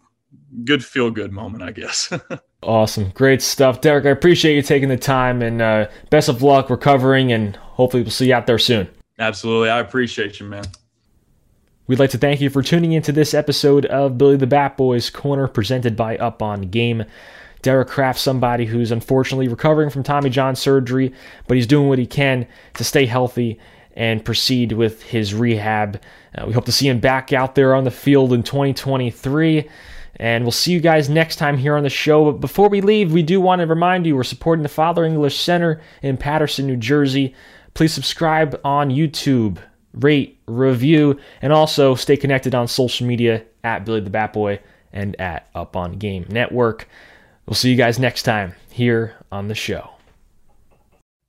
good 0.64 0.86
feel 0.86 1.12
good 1.12 1.34
moment 1.34 1.64
i 1.64 1.72
guess. 1.72 2.14
Awesome. 2.64 3.10
Great 3.10 3.42
stuff. 3.42 3.82
Derek 3.82 4.06
i 4.06 4.10
appreciate 4.10 4.56
you 4.56 4.62
taking 4.62 4.88
the 4.88 4.96
time 4.96 5.42
and 5.42 5.62
uh, 5.62 5.90
best 6.10 6.30
of 6.30 6.42
luck 6.42 6.70
recovering 6.70 7.34
and 7.34 7.58
hopefully 7.58 8.04
we'll 8.04 8.10
see 8.10 8.28
you 8.28 8.34
out 8.34 8.48
there 8.48 8.58
soon. 8.58 8.88
Absolutely. 9.20 9.70
I 9.70 9.80
appreciate 9.80 10.40
you 10.40 10.46
man 10.46 10.64
We'd 11.86 12.00
like 12.00 12.12
to 12.12 12.18
thank 12.18 12.40
you 12.40 12.50
for 12.50 12.64
tuning 12.64 12.94
into 12.94 13.12
this 13.12 13.34
episode 13.34 13.86
of 13.88 14.18
Billy 14.18 14.38
the 14.38 14.48
Bat 14.48 14.78
Boys 14.78 15.10
Corner 15.10 15.50
presented 15.50 15.98
by 15.98 16.16
Up 16.16 16.42
on 16.42 16.70
Game. 16.70 17.04
Derek 17.62 17.90
Craft, 17.90 18.20
somebody 18.20 18.66
who's 18.66 18.90
unfortunately 18.90 19.50
recovering 19.50 19.90
from 19.90 20.02
Tommy 20.02 20.30
John 20.30 20.56
surgery, 20.56 21.14
but 21.46 21.58
he's 21.58 21.68
doing 21.68 21.90
what 21.90 22.00
he 22.00 22.06
can 22.06 22.48
to 22.76 22.86
stay 22.86 23.06
healthy 23.06 23.60
and 23.98 24.24
proceed 24.24 24.72
with 24.72 25.04
his 25.04 25.34
rehab. 25.34 26.02
Uh, 26.34 26.46
we 26.48 26.54
hope 26.54 26.64
to 26.66 26.72
see 26.72 26.88
him 26.88 27.02
back 27.02 27.34
out 27.34 27.54
there 27.56 27.76
on 27.76 27.84
the 27.84 27.92
field 27.92 28.32
in 28.32 28.44
2023. 28.44 29.70
And 30.16 30.46
we'll 30.46 30.52
see 30.52 30.72
you 30.72 30.80
guys 30.80 31.10
next 31.10 31.36
time 31.36 31.58
here 31.58 31.76
on 31.76 31.84
the 31.84 31.90
show. 31.90 32.32
But 32.32 32.40
before 32.40 32.70
we 32.70 32.80
leave, 32.80 33.12
we 33.12 33.24
do 33.24 33.42
want 33.42 33.60
to 33.60 33.68
remind 33.68 34.06
you 34.06 34.16
we're 34.16 34.24
supporting 34.24 34.64
the 34.64 34.70
Father 34.70 35.04
English 35.04 35.38
Center 35.38 35.82
in 36.02 36.16
Paterson, 36.16 36.66
New 36.66 36.78
Jersey. 36.78 37.36
Please 37.74 37.94
subscribe 37.94 38.58
on 38.64 38.90
YouTube 38.90 39.58
rate, 39.94 40.40
review, 40.48 41.20
and 41.42 41.54
also 41.54 41.96
stay 41.96 42.18
connected 42.18 42.54
on 42.54 42.68
social 42.68 43.08
media 43.08 43.44
at 43.64 43.86
Billy 43.86 44.02
the 44.02 44.10
Bat 44.10 44.34
Boy 44.34 44.60
and 44.92 45.20
at 45.20 45.50
Up 45.56 45.76
on 45.76 45.94
Game 45.94 46.26
Network. 46.30 46.88
We'll 47.46 47.56
see 47.56 47.72
you 47.72 47.78
guys 47.78 48.00
next 48.00 48.24
time 48.24 48.56
here 48.70 49.16
on 49.32 49.48
the 49.48 49.56
show. 49.56 49.92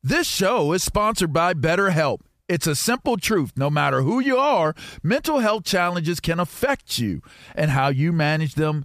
This 0.02 0.26
show 0.26 0.72
is 0.72 0.82
sponsored 0.82 1.32
by 1.32 1.54
BetterHelp. 1.54 2.20
It's 2.46 2.66
a 2.66 2.74
simple 2.74 3.16
truth. 3.16 3.52
No 3.56 3.70
matter 3.70 4.02
who 4.02 4.20
you 4.20 4.36
are, 4.36 4.74
mental 5.02 5.38
health 5.38 5.64
challenges 5.64 6.20
can 6.20 6.38
affect 6.38 6.98
you, 6.98 7.22
and 7.54 7.70
how 7.70 7.88
you 7.88 8.12
manage 8.12 8.54
them 8.54 8.84